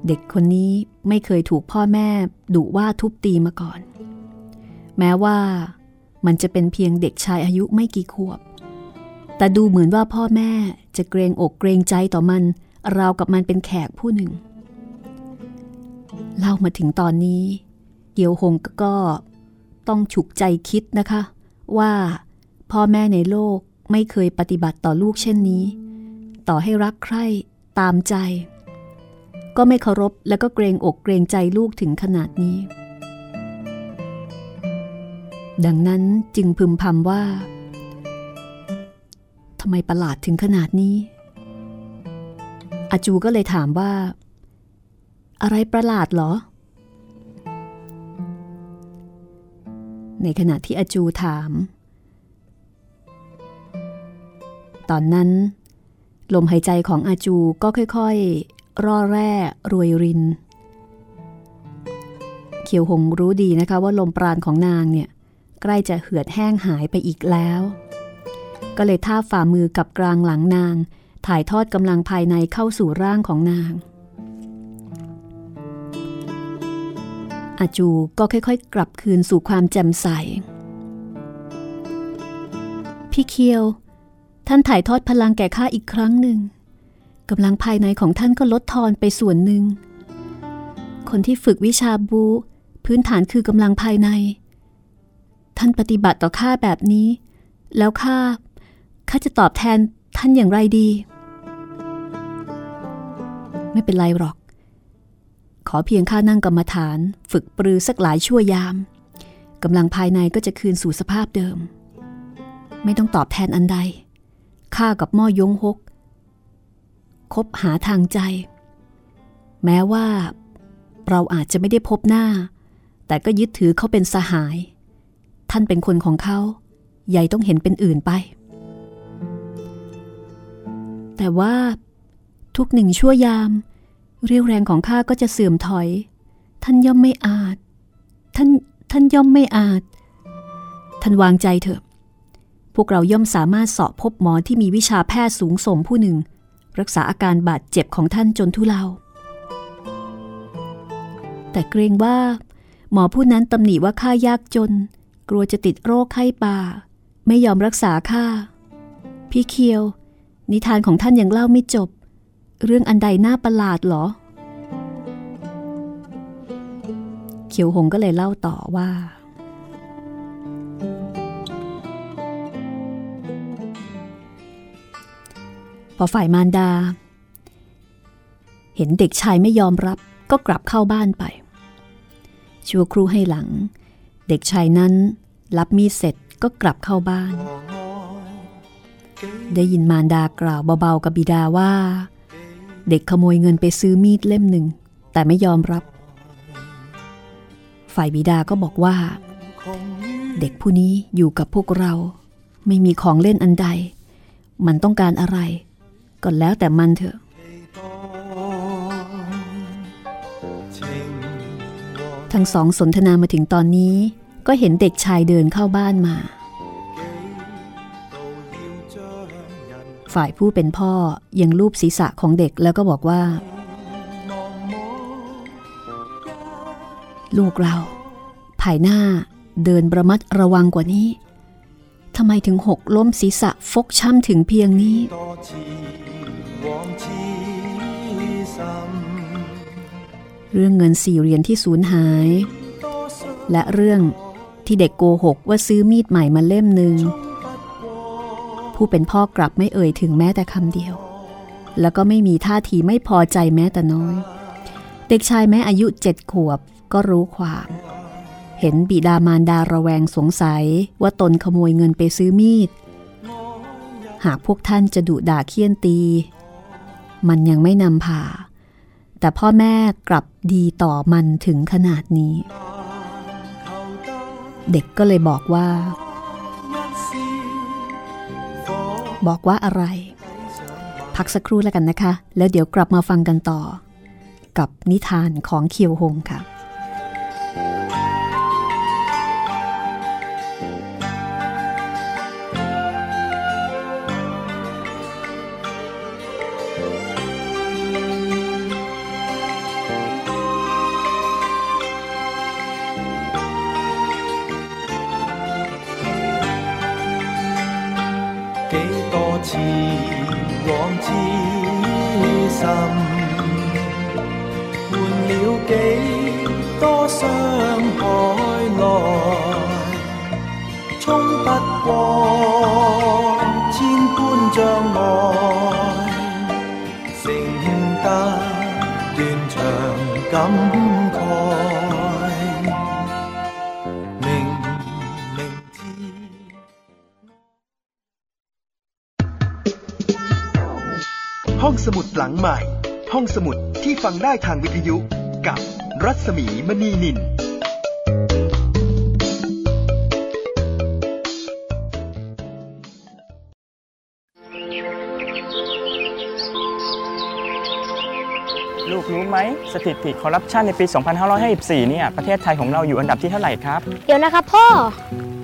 [0.06, 0.72] เด็กคนนี้
[1.08, 2.08] ไม่เคยถูกพ่อแม่
[2.54, 3.80] ดุว่าทุบตีมาก่อน
[4.98, 5.38] แม้ว่า
[6.26, 8.40] มันจะเป็นเพียงเด็กชายอายุไม่กี่ขวบ
[9.36, 10.50] แต่ดูเหมือนว่าพ่อแม่
[10.96, 12.42] จะเกรงอกเกรงใจต่อมัน
[12.98, 14.30] ราวกับมันเป็นแขกผู้หนึ่ง
[16.38, 17.42] เล่ามาถึงตอนนี้
[18.12, 18.94] เกียวหงก็
[19.88, 21.22] ต้องฉุกใจคิดนะคะ
[21.78, 21.92] ว่า
[22.72, 23.58] พ่อแม่ในโลก
[23.92, 25.64] ไม่เคยปฏิบัติต่อลูกเช่นนี้
[26.48, 27.24] ต่อให้รักใคร่
[27.78, 28.14] ตามใจ
[29.56, 32.56] ก็ไม่เคารพและก็เกรงอกเกรงใจลูกถึงขนาดนี้
[35.62, 36.02] ดังนั้น
[36.36, 37.22] จึงพึมพำว่า
[39.60, 40.96] ทำไมประหลาดถึงขนาดนี้
[42.90, 43.90] อาจูก็เลยถามว่า
[45.42, 46.32] อะไรประหลาดเหรอ
[50.22, 51.50] ในขณะที่อาจูถาม
[54.90, 55.28] ตอนนั้น
[56.34, 59.30] ลมหายใจของอาจูก็ค่อยๆ ร่อแร่
[59.72, 60.20] รวยริน
[62.64, 65.08] เขียวหงรู้ดีนะคะว่าลมปราณของนางเนี่ย
[65.66, 67.60] ใกล้จะเหือดแห้งหายไปอีกแล้ว
[68.76, 70.74] ก็เลยท่าฝ่ามือกับกลางหลังนาง
[71.26, 73.72] ถ่ายทอดกำลังภายในเข้าสู่ร่างของนาง
[77.58, 80.06] อาจูก็ค่อยๆ กลับคืนสู่ความแจ่มใส
[83.12, 83.62] พี่เคียว
[84.48, 86.38] ท่านถ่ายทอดพลังแก่ข้าอีกครั้งหนึ่ง
[87.30, 89.62] กำลังภายในของท่านก็ลดทอนไปส่วนหนึ่ง
[91.10, 92.22] คนที่ฝึกวิชาบู
[92.84, 94.08] พื้นฐานคือกำลังภายใน
[95.58, 97.08] ท่านปฏิบัติต่อข้าแบบนี้
[97.78, 98.18] แล้วข้า
[99.08, 99.78] ข้าจะตอบแทน
[100.16, 100.88] ท่านอย่างไรดี
[103.72, 104.36] ไม่เป็นไรหรอก
[105.68, 106.98] ขอเพียงข้านั่งกรรมฐาน
[107.32, 108.76] ฝึกปรือสักหลายชั่วยาม
[109.62, 111.58] กำลังภายในก็จะคืนสู่สภาพเดิม
[112.84, 113.78] ไม่ต้องตอบแทนอันใด
[114.76, 115.76] ข้ากับม่อยงฮก
[117.34, 118.18] คบหาทางใจ
[119.64, 120.06] แม้ว่า
[121.10, 122.26] เราอาจจะไม่ได้พบหน้า
[123.06, 124.56] แต่ก็ยึดถือเขาเป็นสหาย
[125.56, 126.38] ท่านเป็นคนของเขา
[127.10, 128.10] ใหญ่ต้องเห็นเป็นอื่นไป
[131.16, 131.54] แต่ว่า
[132.56, 133.50] ทุกหนึ่งชั่วยาม
[134.26, 135.88] เรียวแรงของข้าก็จะเสื่อมถอย
[136.64, 137.56] ท่านย่อมไม่อาจ
[138.36, 138.48] ท่าน
[138.90, 139.82] ท่านย่อมไม่อาจ
[141.02, 141.80] ท่านวางใจเถอะ
[142.74, 146.16] พวกเราย่อมสามารถสอบพบหมอที่มีวิชาแพทย์สูงส่งผู้หนึ่ง
[146.80, 148.82] รักษาอาการบาดเจ็บของท่านจนทุเลา
[151.52, 152.16] แต่เกรงว่า
[152.92, 154.72] หมอผู้นั้นตำหนิว่าข้ายากจน
[155.28, 156.58] กลัวจะติดโรคไข้ป่า
[157.26, 158.24] ไม่ยอมรักษาข้า
[159.30, 159.82] พี่เคียว
[160.52, 161.88] นิทานของท่านยังเล่าไม่จบ
[162.64, 164.04] เรื่องอันใดน่าประหลาดหรอ
[167.50, 168.88] เขียวหงก็เลยเล่าต่อว่า
[175.96, 176.70] พอฝ่ายมารดา
[178.76, 179.98] เห็นเด็กชายไม่ยอมรับ
[180.30, 181.24] ก็กลับเข้าบ้านไป
[182.68, 183.48] ชั่วครูให้หลัง
[184.28, 184.92] เด็กชายนั้น
[185.58, 187.34] รับมีดเสร็จก็กลับเข้าบ้าน
[189.54, 191.72] ได้ยินมารดากล่าวเบาๆกับบิดาว่า
[192.88, 194.66] เด็กขโมยเงินไปซื้อมีดเล่มหนึ่ง
[195.12, 195.84] แต่ไม่ยอมรับ
[197.94, 198.96] ฝ่ายบิดาก็บอกว่า
[200.40, 201.92] เด็กผู้นี้อยู่กับพวกเรา
[202.66, 203.66] ไม่มีของเล่นอันใด
[204.66, 205.38] มันต้องการอะไร
[206.22, 207.16] ก็แล้วแต่มันเถอะ
[212.34, 213.96] ทั้งสองสนทนามาถึงตอนนี้
[214.46, 216.16] ก็เห็นเด็กชายเดินเข้าบ้านมา
[220.14, 220.92] ฝ่ายผู้เป็นพ่อ
[221.40, 223.22] ยังลูบศีรษะของเด็กแล้วก็บอกว่า
[227.38, 227.76] ลูกเรา
[228.62, 228.98] ภายหน้า
[229.64, 231.08] เดินประมัดระวังกว่านี้
[232.16, 234.98] ทำไมถึงหกล้มศีรษะฟกช้ำถึงเพียงนี้
[240.54, 242.28] เรื่องเงินสี่เหรียญที่สูญหาย
[243.50, 244.00] และเรื่อง
[244.66, 246.96] ที่เด็กโกหกว่าซื้อมีดใหม่มาเล่มหนึ่ง
[248.74, 250.94] ผู้เป็นพ่อกลับไม่เอ่ยถึงแม้แต่คำเดียว
[251.80, 254.14] แล้วก็ไม่มีท่าทีไม่พอใจแม้แต่น้อย
[255.08, 256.58] เด็กชายแม้อายุเจ็ดขวบ
[256.92, 257.68] ก็รู้ความ
[258.60, 260.64] เห็นบิดามารดาระแวงสงสัย
[261.02, 262.70] ว่าตนขโมยเงินไปซื้อมีด
[264.24, 265.98] หากพวกท่านจะดุด่าเคี่ยนตี
[267.28, 268.22] มันยังไม่นำพา
[269.24, 269.74] แต่พ่อแม่
[270.08, 272.34] กลับดีต่อมันถึงขนาดนี้
[274.72, 275.66] เด็กก็เลยบอกว่า
[279.26, 279.82] บอกว่าอะไร
[281.16, 283.60] พักสักครู่แล้วกันนะคะ แล้วเดี๋ยวกลับมาฟังกันต่อ
[284.58, 286.40] กับนิทานของเคียวหงค่ะ
[308.70, 308.72] 几
[309.10, 309.56] 多次
[310.66, 311.06] 往知
[312.50, 312.60] 心，
[314.90, 314.92] 换
[315.28, 315.32] 了
[315.68, 315.70] 几
[316.80, 317.20] 多伤
[317.98, 318.02] 害
[318.78, 318.82] 来，
[321.00, 321.04] 冲
[321.44, 321.48] 不
[321.84, 321.86] 过
[323.70, 323.76] 千
[324.14, 324.18] 般
[324.52, 324.56] 障
[324.94, 324.98] 碍，
[327.22, 327.24] 剩
[328.02, 328.06] 得
[329.14, 329.18] 断
[329.50, 329.52] 肠
[330.32, 330.34] 感
[331.12, 331.14] 慨。
[342.16, 342.58] หลังใหม่
[343.12, 344.96] ห้องสมุดที่ฟังได้ทางวิทยุ
[345.46, 345.58] กับ
[346.04, 347.16] รัศมีมณีนิน
[358.90, 359.38] ลูกรู้ไหม
[359.72, 360.84] สถิติคอร์รัปชันในปี
[361.36, 364.66] 2554 เนี่ย ประเทศไทยของเราอยู่อันดับที่เท่าไหร่ครับ เดี๋ยวนะครับพ่อ
[365.42, 365.43] ไ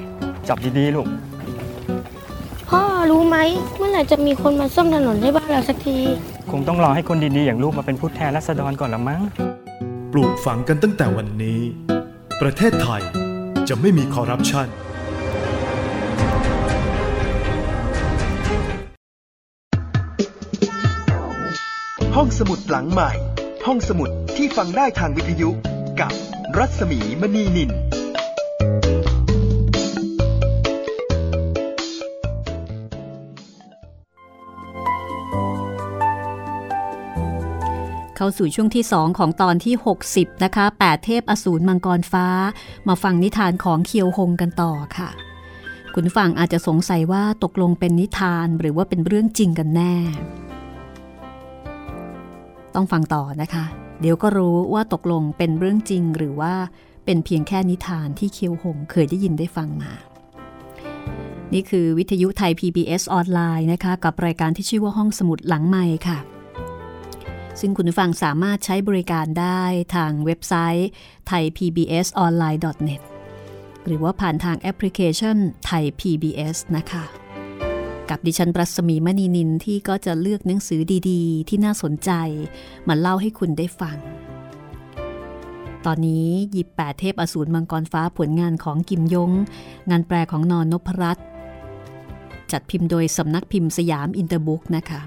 [0.47, 1.07] จับดีๆลูก
[2.69, 3.37] พ่อรู้ไหม
[3.77, 5.97] เมื่อไหร่จะมีคนมาซ่อมถนนให้บ้านเราสักที
[6.51, 9.21] คงต้องรอให้คนดีๆอย่างลูกมาเป็นผู้แทนรัษฎรก่อนละมั้ง
[10.11, 11.59] ปลูกฝังกันตั้งแต่วันนี้
[12.41, 13.01] ประเทศไทย
[13.69, 14.67] จะไม่มีคอร์รัปชัน
[22.15, 23.11] ห้องสมุดหลังใหม่
[23.65, 25.49] ห้องสมุดที่ฟังได้ทางวิทยุ
[26.01, 26.13] กับ
[26.57, 27.71] รัศมีมณีนิน
[38.23, 39.75] เข้าสู่ช่วงที่ 2 ของตอนที่
[40.09, 42.27] 60 นะคะ 8 เทพอสูรมังกรฟ้า
[42.87, 45.09] มาฟังนิทานของเคียวหงกันต่อค่ะ
[45.95, 49.95] คุณฟังอาจจะสงสัยว่าตกลงเป็นนิทานหรือว่าเป็นเรื่องจริงกันแน่
[52.75, 53.65] ต้องฟังต่อนะคะ
[54.01, 56.53] เดี๋ยวก็รู้ว่าตกลงเป็นเรื่องจริงหรือว่า
[57.05, 59.91] เป็นเพียงแค่นิทานที่เคียวหงเคยได้ยินได้ฟังมา
[61.53, 66.19] นี่คือวิทยุไทย PBS ออนไลน์นะคะ กับรายการที่ชื่อว่าห้องสมุดหลังใหม่ค่ะ
[67.59, 69.61] ซึ่งคุณผู้ฟังสามารถใช้บริการได้
[69.95, 70.89] ทางเว็บไซต์
[71.29, 73.01] thaipbsonline.net
[73.85, 77.03] หรือว่าผ่านทางแอปพลิเคชันไทย PBS นะคะ
[78.09, 82.11] กับดิฉันปรัศมีมณีนินที่ก็จะเลือกหนังสือดีๆ ที่น่าสนใจ
[82.87, 83.97] มาเล่าให้คุณได้ฟัง
[85.85, 89.31] ตอนนี้หยิบแปดเทพอสูรมังกรฟ้าผลงานของกิมยง
[89.89, 91.17] งานแปลของน.นพรัตน์
[92.51, 95.01] จัดพิมพ์โดยสำนักพิมพ์สยามอินเตอร์บุ๊กนะคะ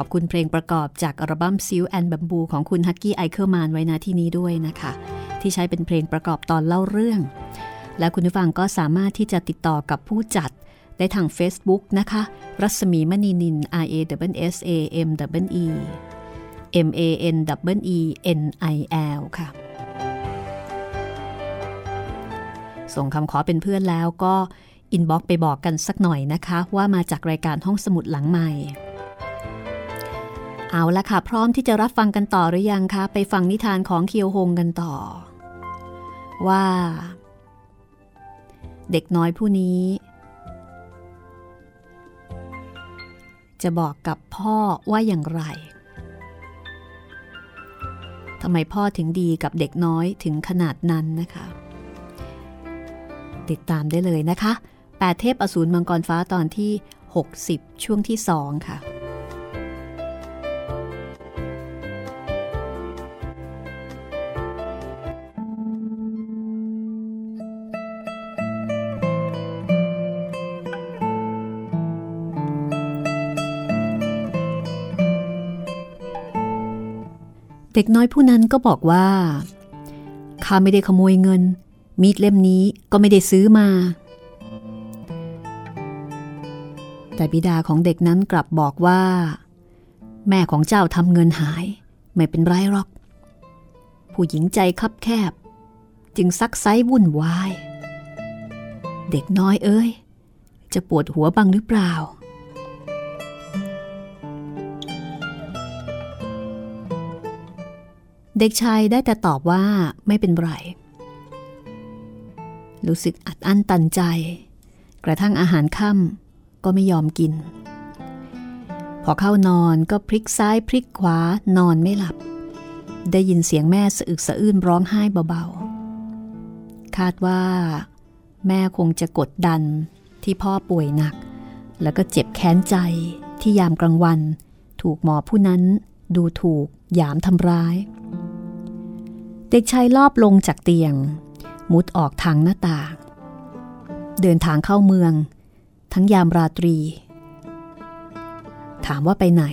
[0.00, 4.92] ขอบคุณเพลงประกอบจากอัลบั้ม Silk and Bamboo ของคุณ Hucky Eichelmann ไว้ณ ที่นี้ด้วยนะคะ
[5.40, 7.20] ที่ใช้เป็นเพลงประกอบตอนเล่าเรื่อง
[7.98, 10.50] และคุณผู้ฟังก็สามารถที่จะติดต่อกับผู้จัด
[10.98, 12.22] ได้ทาง Facebook นะคะ
[12.62, 13.94] รัศมีมณีนิน R A
[14.30, 14.70] W S A
[15.06, 15.08] M
[15.42, 15.66] W E
[16.86, 17.00] M A
[17.34, 17.36] N
[17.74, 17.98] W E
[18.38, 18.42] N
[18.74, 18.76] I
[19.18, 19.48] L ค่ะ
[22.94, 24.34] ส่งคำขอเป็นเพื่อนแล้วก็
[24.92, 28.50] อินบ็อกไปบอกกันสักหน่อยนะคะ ว่ามาจากรายการห้องสมุดหลังใหม่
[30.72, 34.94] เอาละค่ะ พร้อมที่จะรับฟังกันต่อหรือยังคะ ไปฟังนิทานของเคียวฮงกันต่อ
[36.48, 36.64] ว่า
[38.92, 39.80] เด็กน้อยผู้นี้
[43.62, 44.56] จะบอกกับพ่อ
[44.90, 45.42] ว่าอย่างไร
[48.42, 51.46] ทำไมพ่อถึงดีกับเด็กน้อยถึงขนาดนั้นนะคะ
[53.50, 54.52] ติดตามได้เลยนะคะ
[54.98, 56.72] แปดเทพอสูรมังกรฟ้าตอนที่
[57.28, 58.78] 60 ช่วงที่ 2 ค่ะ
[77.74, 79.06] เด็กน้อยผู้นั้นก็บอกว่า
[80.44, 81.42] ข้าไม่ได้ขโมยเงิน
[82.02, 83.68] มีดเล่มนี้ก็ไม่ได้ซื้อมา
[87.16, 89.02] แต่บิดาของเด็กนั้นกลับบอกว่า
[90.28, 91.64] แม่ของเจ้าทำเงินหาย
[92.14, 92.88] ไม่เป็นไรหรอก
[94.12, 95.32] ผู้หญิงใจคับแคบ
[96.16, 97.50] จึงซักไซวุ่นวาย
[99.10, 99.90] เด็กน้อยเอ้ย
[100.72, 101.92] จะปวดหัวบ้างหรือเปล่า
[108.38, 109.64] เด็กชายได้แต่ตอบว่า
[110.06, 110.50] ไม่เป็นไร
[112.86, 114.00] รู้สึกอัดอั้นตันใจ
[115.04, 117.32] กระทั่งอาหารค่ำก็ไม่ยอมกิน
[119.04, 121.18] พอเข้านอนก็พลิกซ้ายพลิกขวา
[121.58, 122.16] นอนไม่หลับ
[123.12, 127.42] ได้ยินเสียงแม่สะอึกสะอื้นร้องไห้เบาๆ คาดว่า
[128.46, 129.62] แม่คงจะกดดัน
[130.22, 131.14] ที่พ่อป่วยหนัก
[131.82, 132.76] แล้วก็เจ็บแค้นใจ
[133.40, 134.20] ที่ยามกลางวัน
[134.82, 135.62] ถูกหมอผู้นั้น
[136.16, 137.74] ดูถูกหยามทำร้าย
[139.52, 140.94] เด็กชายลอบลงจากเตียง
[141.72, 142.92] มุดออกทางหน้าต่าง
[144.22, 145.12] เดินทางเข้าเมือง
[145.92, 146.76] ทั้งยามราตรี
[148.86, 149.44] ถามว่าไปไหน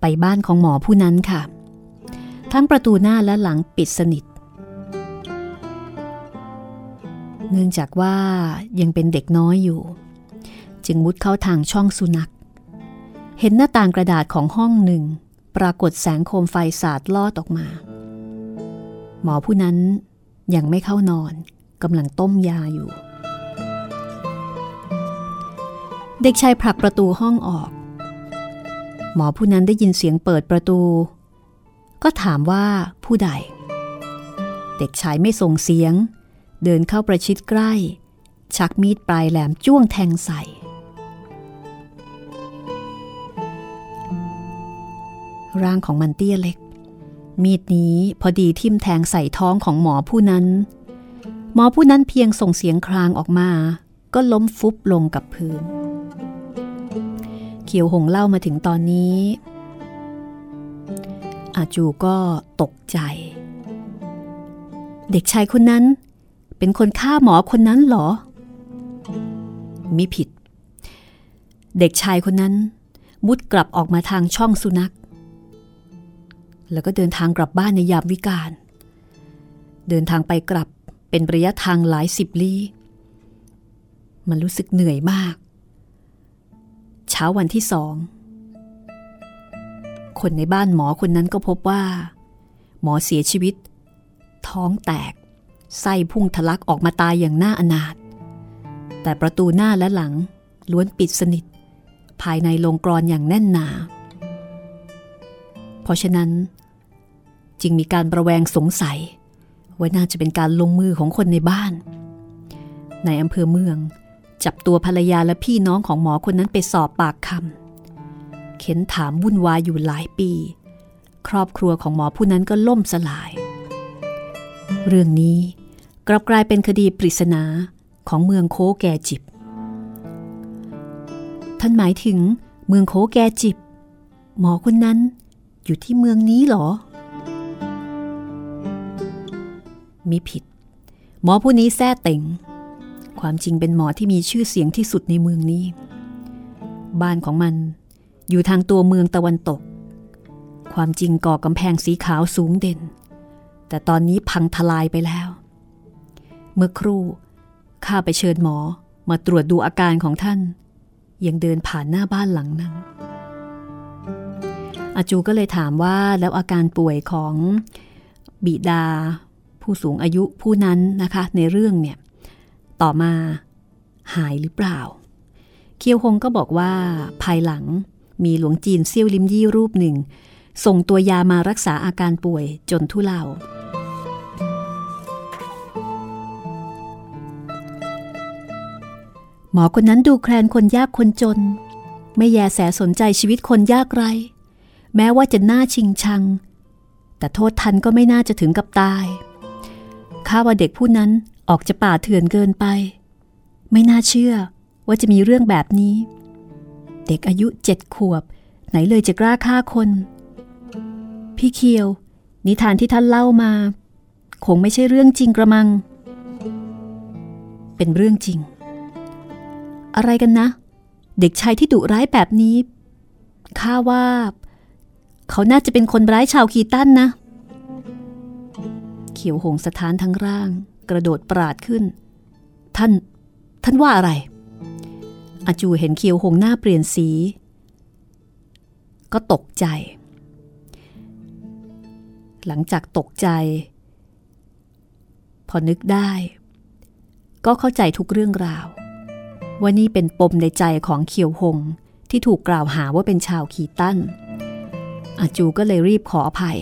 [0.00, 1.42] ไปบ้านของหมอผู้นั้นค่ะ
[2.52, 4.24] ทั้งประตูหน้าและหลังปิดสนิท
[7.50, 8.16] เนื่องจากว่า
[8.80, 9.80] ยังเป็นเด็กน้อยอยู่
[10.86, 12.30] จึงมุดเข้าทางช่องสุนัข
[13.40, 15.02] เห็นหน้าต่างกระดาษของห้องหนึ่ง
[15.56, 17.66] ปรากฏแสงโคมไฟสาดลอดออกมา
[19.22, 19.76] หมอผู้นั้น
[20.54, 21.32] ยังไม่เข้านอน
[21.82, 22.88] กำลังต้มยาอยู่
[26.22, 27.70] เด็กชายผลักประตูห้องออก
[29.14, 30.80] หมอผู้นั้นได้ยินเสียงเปิดประตู
[32.02, 32.64] ก็ถามว่า
[33.04, 33.30] ผู้ใด
[34.78, 35.92] เด็กชายไม่ส่งเสียง
[36.64, 37.72] เดินเข้าประชิดใกล้
[38.56, 40.42] ชักมีดปลายแหลมจ้วงแทงใส่
[45.62, 46.56] ร่างของมันเตี้ยเล็ก
[47.44, 50.46] มีดนี้พอดีทิ่มแทงใส่ท้องของหมอผู้นั้น
[51.54, 53.50] หมอผู้นั้นเพียงส่งเสียงครางออกมา
[54.14, 55.62] ก็ล้มฟุบลงกับพื้น
[57.64, 59.16] เขียวหงเล่ามาถึงตอนนี้
[61.56, 62.16] อาจูก็
[62.60, 62.98] ตกใจ
[65.12, 65.84] เด็กชายคนนั้น
[66.58, 68.06] เป็นคนฆ่าหมอคนนั้นเหรอ
[69.96, 70.28] มิผิด
[71.78, 72.54] เด็กชายคนนั้น
[73.26, 74.92] มุดกลับออกมาทางช่องสุนัข
[76.72, 78.50] แล้วก็เดินทางกลับบ้านในยามวิกาล
[79.88, 80.68] เดินทางไปกลับ
[81.10, 82.60] เป็นระยะทางหลายสิบลี้
[84.28, 85.34] มันรู้สึกเหนื่อยมาก
[87.10, 87.94] เช้าวันที่สอง
[90.20, 91.82] คนในบ้านหมอคนนั้นก็พบว่า
[92.82, 93.54] หมอเสียชีวิต
[94.48, 95.12] ท้องแตก
[95.80, 97.94] ไส้พุ่งทะลักออกมาตายอย่างน่าอนาถ
[99.02, 100.12] แต่ประตูหน้าและหลัง
[100.72, 101.44] ล้วนปิดสนิท
[102.22, 103.66] ภายในลงกรอนอย่างแน่นหนา
[105.82, 106.30] เพราะฉะนั้น
[107.62, 108.98] จึงมีการประแวงสงสัย
[109.78, 111.72] ว่าน่าจะเป็นการลงมือของคนในบ้าน
[113.04, 113.76] ในอำเภอเมือง
[114.44, 120.30] จับตัวภรรยาและพี่น้องของหมอคนนั้นไปสอบปากคำเข็นถามวุ่นวายอยู่หลายปี
[121.28, 123.30] ครอบครัวของหมอผู้นั้นก็ล่มสลาย
[124.88, 125.38] เรื่องนี้
[126.08, 127.42] กลับกลายเป็นคดีปริศนา
[128.08, 129.22] ของเมืองโคแกจิบ
[131.60, 132.18] ท่านหมายถึง
[132.68, 133.56] เมืองโคแกจิบ
[134.40, 134.98] หมอคนนั้น
[135.64, 136.66] อยู่ที่เมืองนี้หรอ
[140.10, 140.42] มีผิด
[141.22, 142.20] หมอผู้นี้แท้เต็ง
[143.20, 145.64] ความจริงเป็นหมอที่มีชื่อเสียงที่สุดในเมืองนี้
[147.02, 147.54] บ้านของมัน
[148.30, 149.60] อยู่ทางตัวเมืองตะวันตก
[150.74, 152.80] ความจริงก่อกำแพงสีขาวสูงเด่น
[153.68, 155.28] แต่ตอนนี้พังทลายไปแล้ว
[156.56, 157.02] เมื่อครู่
[157.86, 158.56] ข้าไปเชิญหมอ
[159.10, 160.40] มาตรวจดูอาการของท่าน
[161.26, 162.72] ยังเดินผ่านหน้าบ้านหลังนั้น
[164.96, 167.34] อาจูก็เลยถามว่าแล้วอาการป่วยของ
[168.44, 168.84] บิดา
[169.62, 171.96] ผู้สูงอายุผู้นั้นนะคะ ในเรื่องเนี่ย
[172.82, 173.12] ต่อมา
[174.14, 174.78] หายหรือเปล่า
[175.78, 176.72] เคียวฮงก็บอกว่า
[177.22, 177.64] ภายหลัง
[178.24, 179.96] มีหลวงจีนเซี่ยวลิมยี่รูปหนึ่ง
[180.64, 183.22] ส่งตัวยามารักษาอาการป่วยจนทุเลา
[189.52, 191.38] หมอคนนั้นดูแคลนคนยากคนจน
[192.16, 194.04] ไม่แยแสสนใจชีวิตคนยากไร
[194.96, 196.22] แม้ว่าจะน่าชิงชัง
[197.18, 199.04] แต่โทษทันก็ไม่น่าจะถึงกับตาย
[200.28, 201.10] ข้าว่าเด็กผู้นั้น
[201.48, 202.64] ออกจะป่าเถื่อนเกินไป
[203.72, 204.34] ไม่น่าเชื่อ
[204.86, 205.94] ว่าจะมีเรื่องแบบนี้
[207.06, 208.22] เด็กอายุเจ็ดขวบ
[208.70, 209.88] ไหนเลยจะกล้าฆ่าคน
[211.36, 211.86] พี่เคียว
[212.46, 213.52] นิทานที่ท่านเล่ามา
[214.44, 215.66] คงไม่ใช่เรื่องจริงกระมัง
[217.76, 218.38] เป็นเรื่องจริง
[219.96, 220.46] อะไรกันนะ
[221.20, 222.56] เด็กชายที่ดุร้ายแบบนี้
[223.60, 224.04] ข้าว่า
[225.30, 227.08] เขาน่าจะเป็นคนร้ายชาวคีตันนะ
[229.22, 230.48] ขียวหงสถานทั้งร่าง
[230.90, 231.84] กระโดดปราดขึ้น
[232.76, 232.92] ท่าน
[233.64, 234.10] ท่านว่าอะไร
[235.46, 237.08] อาจูเห็นเคียวหงหน้าเปลี่ยนสี
[239.12, 239.66] ก็ตกใจ
[242.46, 243.28] หลังจากตกใจ
[245.48, 246.10] พอนึกได้
[247.46, 248.66] ก็เข้าใจทุกเรื่องราว
[249.60, 251.58] ว่านี่เป็นปมในใจของเคียวหง
[252.10, 253.98] ที่ถูกกล่าวหาว่าเป็นชาวขีตั้น
[255.20, 256.58] อาจูก็เลยรีบขออภัย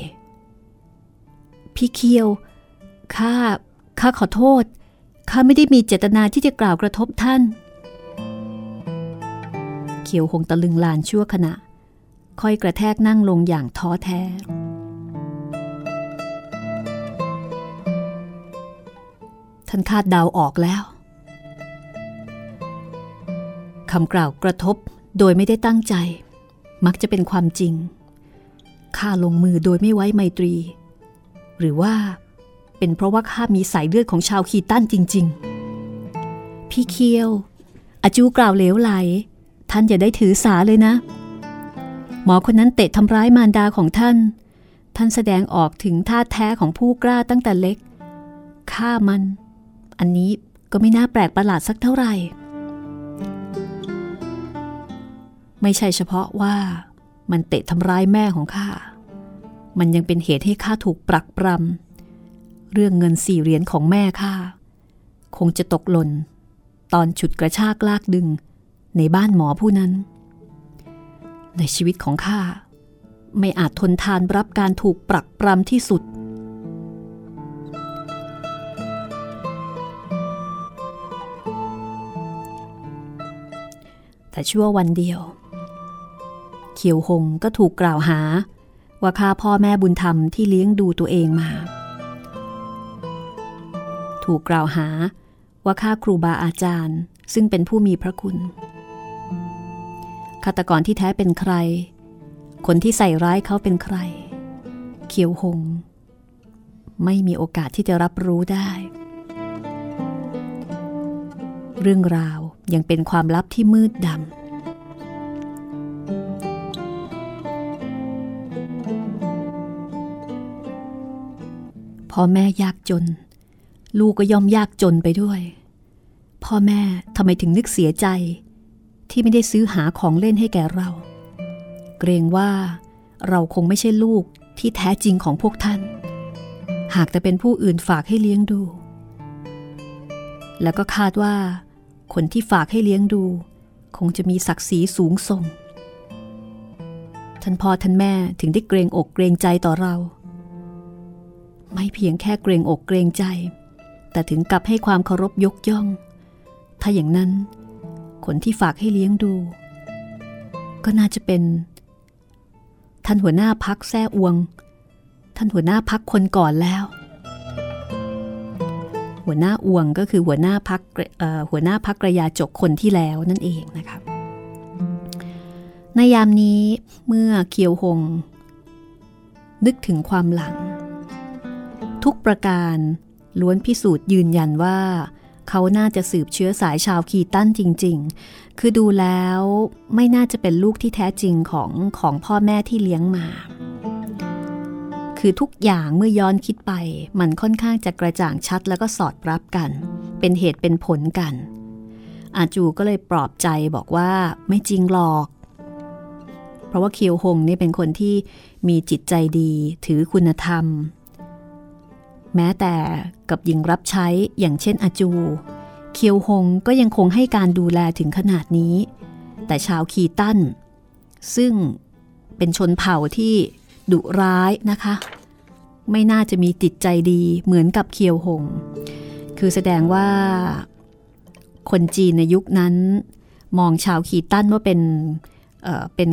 [1.74, 2.26] พี่เคียว
[3.16, 3.34] ข้า
[4.00, 4.64] ข้าขอโทษ
[5.30, 7.42] ข้าไม่ได้มีเจตนาที่จะกล่าวกระทบท่าน
[10.04, 11.52] เขียวหงตะลึงลานชั่วขณะ
[12.40, 14.20] ค่อยกระแทกนั่งลงอย่างท้อแท้
[19.68, 20.82] ท่านคาดเดาออกแล้ว
[23.90, 24.76] คำกล่าวกระทบ
[25.18, 25.94] โดยไม่ได้ตั้งใจ
[26.86, 27.72] มักจะเป็นความจริง
[28.98, 30.54] ข้าลงมือโดยไม่ไว้ไมตรี
[31.58, 31.94] หรือว่า
[32.80, 35.26] เป็นเพราะว่าข้ามีสายเลือดของชาวคีตันจริง
[35.98, 37.28] ๆ พี่เคียว
[38.02, 38.90] อาจูกล่าวเหลวไหล
[39.70, 40.94] ท่านอย่าได้ถือสาเลยนะ
[42.24, 44.16] หมอคนนั้นเตะทำร้ายมารดาของท่าน
[44.96, 47.76] ท่านแสดงออกถึงท่าแท้ของผู้กล้าตั้งแต่เล็ก
[48.72, 49.22] ฆ่ามัน
[49.98, 50.30] อันนี้
[50.72, 52.12] ก็ไม่น่าแปลกประหลาดสักเท่าไหร่
[55.62, 56.54] ไม่ใช่เฉพาะว่า
[57.30, 58.68] มันเตะทำร้ายแม่ของข้า
[59.78, 61.89] มันยังเป็นเหตุให้ข้าถูกปรักปรำ
[62.72, 64.34] เรื่องเงินสี่เหรียญของแม่ข้า
[65.36, 66.10] คงจะตกหล่น
[66.92, 68.26] ตอนฉุดกระชากลากดึง
[68.96, 69.92] ในบ้านหมอผู้นั้น
[71.58, 72.40] ในชีวิตของข้า
[73.38, 76.02] ไม่อาจทนทานรับการถูกปรักปรำที่สุด
[84.30, 85.20] แต่ชั่ววันเดียว
[86.74, 88.20] เขียวหงก็ถูกกล่าวหา
[89.02, 91.50] ว่าฆ่าพ่อแม่บุญธรรมที่เลี้ยงดูตัวเองมา
[94.24, 94.88] ถูกกล่าวหา
[95.64, 96.98] ว่าฆ่าครูบาอาจารย์
[97.34, 98.36] ซึ่งเป็นผู้มีพระคุณ
[100.44, 101.52] ฆาตกรที่แท้เป็นใคร
[102.66, 103.96] คนที่ใส่ร้ายเขาเป็นใคร
[105.08, 105.60] เขียวหง
[107.04, 108.70] ไม่มีโอกาสที่จะรับรู้ได้
[111.80, 112.38] เรื่องราว
[112.74, 114.20] ยังเป็นความลับที่มืดดำ
[122.10, 123.04] พ่อแม่ยากจน
[123.98, 125.40] ลูกก็ย่อมยากจนไปด้วย
[126.44, 126.82] พ่อแม่
[127.16, 128.06] ทำไมถึงนึกเสียใจ
[129.10, 130.88] ที่ไม่ได้ซื้อหาของเล่นให้แก่เรา
[131.98, 132.50] เกรงว่า
[133.28, 134.24] เราคงไม่ใช่ลูก
[134.58, 135.80] ที่แท้จริงของพวกท่าน
[136.94, 138.60] หากแต่เป็นผู้อื่นฝากให้เลี้ยงดู
[140.62, 141.34] แล้วก็คาดว่า
[142.14, 143.24] คนที่ฝากให้เลี้ยงดู
[143.96, 145.42] คงจะมีศักดิ์ศรีสูงส่ง
[147.42, 149.94] ท่านพ่อท่านแม่ถึงได้เกรงอกเกรงใจต่อเรา
[151.74, 153.24] ไม่เพียงแค่เกรงอกเกรงใจ
[154.12, 155.86] แต่ถึงกับให้ความเคารพยกย่อง
[156.82, 157.30] ถ้าอย่างนั้น
[158.26, 159.32] คนที่ฝากให้เลี้ยงดู
[160.84, 161.42] ก็น่าจะเป็น
[163.06, 164.34] ท่านหัวหน้าพักแซ่อวง
[165.36, 166.82] ท่านหัวหน้าพักคนก่อนแล้ว
[169.24, 170.80] หัวหน้าอวงก็คือหัวหน้าพัก
[171.50, 173.98] หัวหน้าพักกระยาจกคนที่แล้วนั่นเองนะคะ
[175.96, 176.62] ในยามนี้
[177.06, 178.00] เมื่อเคียวหง
[179.66, 180.54] นึกถึงความหลัง
[182.04, 182.76] ทุกประการ
[183.40, 184.78] ล้วนพิสูจน์ยืนยันว่า
[185.48, 189.40] เขาน่าจะสืบเชื้อสายชาวคีตันจริง ๆ คือดูแล้ว
[189.94, 193.26] ไม่น่าจะเป็นลูกที่แท้จริงของของพ่อแม่ที่เลี้ยงมา
[195.18, 196.72] คือทุกอย่างเมื่อย้อนคิดไป
[197.18, 199.70] มันค่อนข้างจะกระจ่างชัดแล้วก็สอดรับกัน
[200.20, 201.34] เป็นเหตุเป็นผลกัน
[202.36, 204.10] อาจูก็เลยปลอบใจบอกว่า
[204.48, 205.26] ไม่จริงหรอก
[206.68, 208.14] เพราะว่าเคียวหงนี่เป็นคนที่
[208.68, 209.52] มีจิตใจดี
[209.86, 210.64] ถือคุณธรรม
[212.36, 212.74] แม้แต่
[213.30, 214.06] กับหญิงรับใช้
[214.40, 215.10] อย่างเช่นอาจู
[215.94, 218.74] เคียวหงก็ยังคงให้การดูแลถึงขนาดนี้
[219.46, 220.38] แต่ชาวคีตัน
[221.36, 221.52] ซึ่ง
[222.36, 223.34] เป็นชนเผ่าที่
[223.92, 224.94] ดุร้ายนะคะ
[225.90, 228.42] ไม่น่าจะมีจิตใจดีเหมือนกับเคียวหง
[229.38, 230.06] คือแสดงว่า
[231.70, 232.74] คนจีนในยุคนั้น
[233.58, 234.80] มองชาวคีตันว่าเป็น
[235.62, 236.10] เเป็น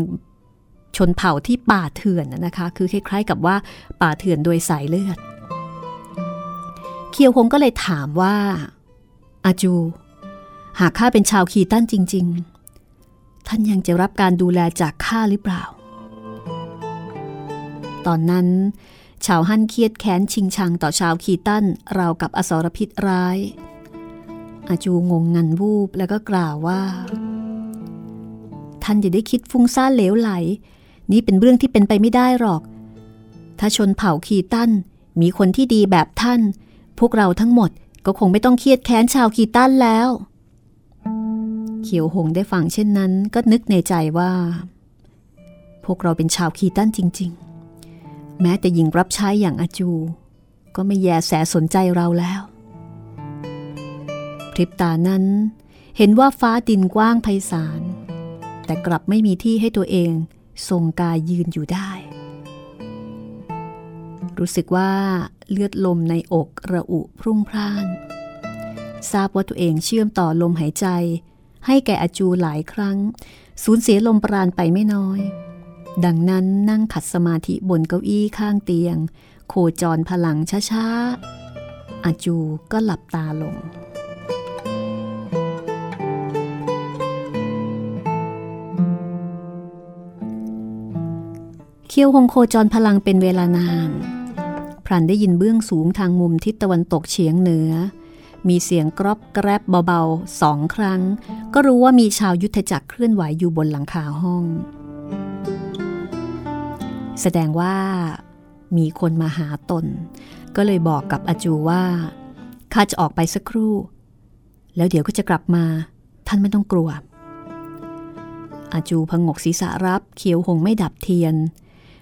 [0.97, 3.55] ชนเผ่าที่ป่าเถื่อนนะคะ คือคล้ายๆกับว่า
[4.01, 5.17] ป่าเถื่อนโดยสายเลือด
[7.11, 8.35] เคียวหงก็เลยถามว่า
[9.45, 9.73] อาจู
[10.79, 12.25] หากข้าเป็นชาวคีตันจริง
[12.87, 15.63] ๆ ท่านยังจะรับการดูแลจากข้าหรือเปล่า
[18.05, 18.47] ตอนนั้น
[19.25, 21.63] ชาวฮั่นเครียดแค้นชิงชังต่อชาวคีตัน
[21.97, 23.37] ราวกับอสรพิษร้าย
[24.69, 26.81] อาจูงงงันวูบแล้วก็กล่าวว่า
[28.83, 30.31] ท่านอย่าได้คิดฟุ้งซ่านเหลวไหล
[31.11, 32.61] นี่เป็นเรื่องที่เป็นไปไม่ได้หรอก
[33.59, 34.69] ถ้าชนเผ่าคีตัน
[35.21, 36.41] มีคนที่ดีแบบท่าน
[36.99, 37.71] พวกเราทั้งหมด
[38.05, 40.09] ก็คงไม่ต้องเครียดแค้นชาวคีตันแล้ว
[41.83, 44.31] เขียวหงได้ฟังเช่นนั้นก็นึกในใจว่า
[45.85, 47.31] พวกเราเป็นชาวคีตันจริง
[47.85, 49.91] ๆ แม้แต่หญิงรับใช้อย่างอาจู
[50.75, 52.41] ก็ไม่แยแสสนใจเราแล้ว
[54.51, 55.23] พริบตานั้น
[55.97, 57.81] เห็นว่าฟ้าดินกว้างไพศาล
[58.65, 60.11] แต่กลับไม่มีที่ให้ตัวเอง
[60.69, 61.89] ทรงกายยืนอยู่ได้
[64.39, 64.91] รู้สึกว่า
[65.51, 67.85] เลือดลมในอกระอุพรุ่งพร่าน
[69.11, 70.87] ทราบว่าตัวเองเชื่อมต่อลมหายใจ
[71.65, 72.97] ให้แก่อาจูหลายครั้ง
[73.63, 75.19] สูญเสียลมปราณไปไม่น้อย
[76.05, 78.97] ดังนั้นนั่งขัดสมาธิบนเก้าอี้ข้างเตียง
[79.49, 80.37] โคจรพลัง
[80.69, 82.37] ช้าๆ อาจู
[82.71, 83.55] ก็หลับตาลง
[91.87, 93.91] เคียวหงโคจรพลังเป็นเวลานาน
[94.87, 97.71] พรันได้ยินเบื้องสูงทางมุมทิศตะวันตกเฉียงเหนือ
[98.47, 101.01] มีเสียงกรอบแกรบเบาๆสองครั้ง
[101.53, 104.43] ก็รู้ว่ามีชาวยุทธจักรเคลื่อนไหวอยู่บนหลังคาห้อง
[107.21, 107.75] แสดงว่า
[108.77, 109.85] มีคนมาหาตน
[110.55, 111.83] ก็เลยบอกกับอาจูว่า
[112.73, 113.73] ข้าจะออกไปสักครู่
[114.75, 115.65] แล้วเดี๋ยวก็จะกลับมา
[116.27, 116.89] ท่านไม่ต้องกลัว
[118.73, 121.35] อาจูพงกศีรษะรับเขียวหงไม่ดับเทียน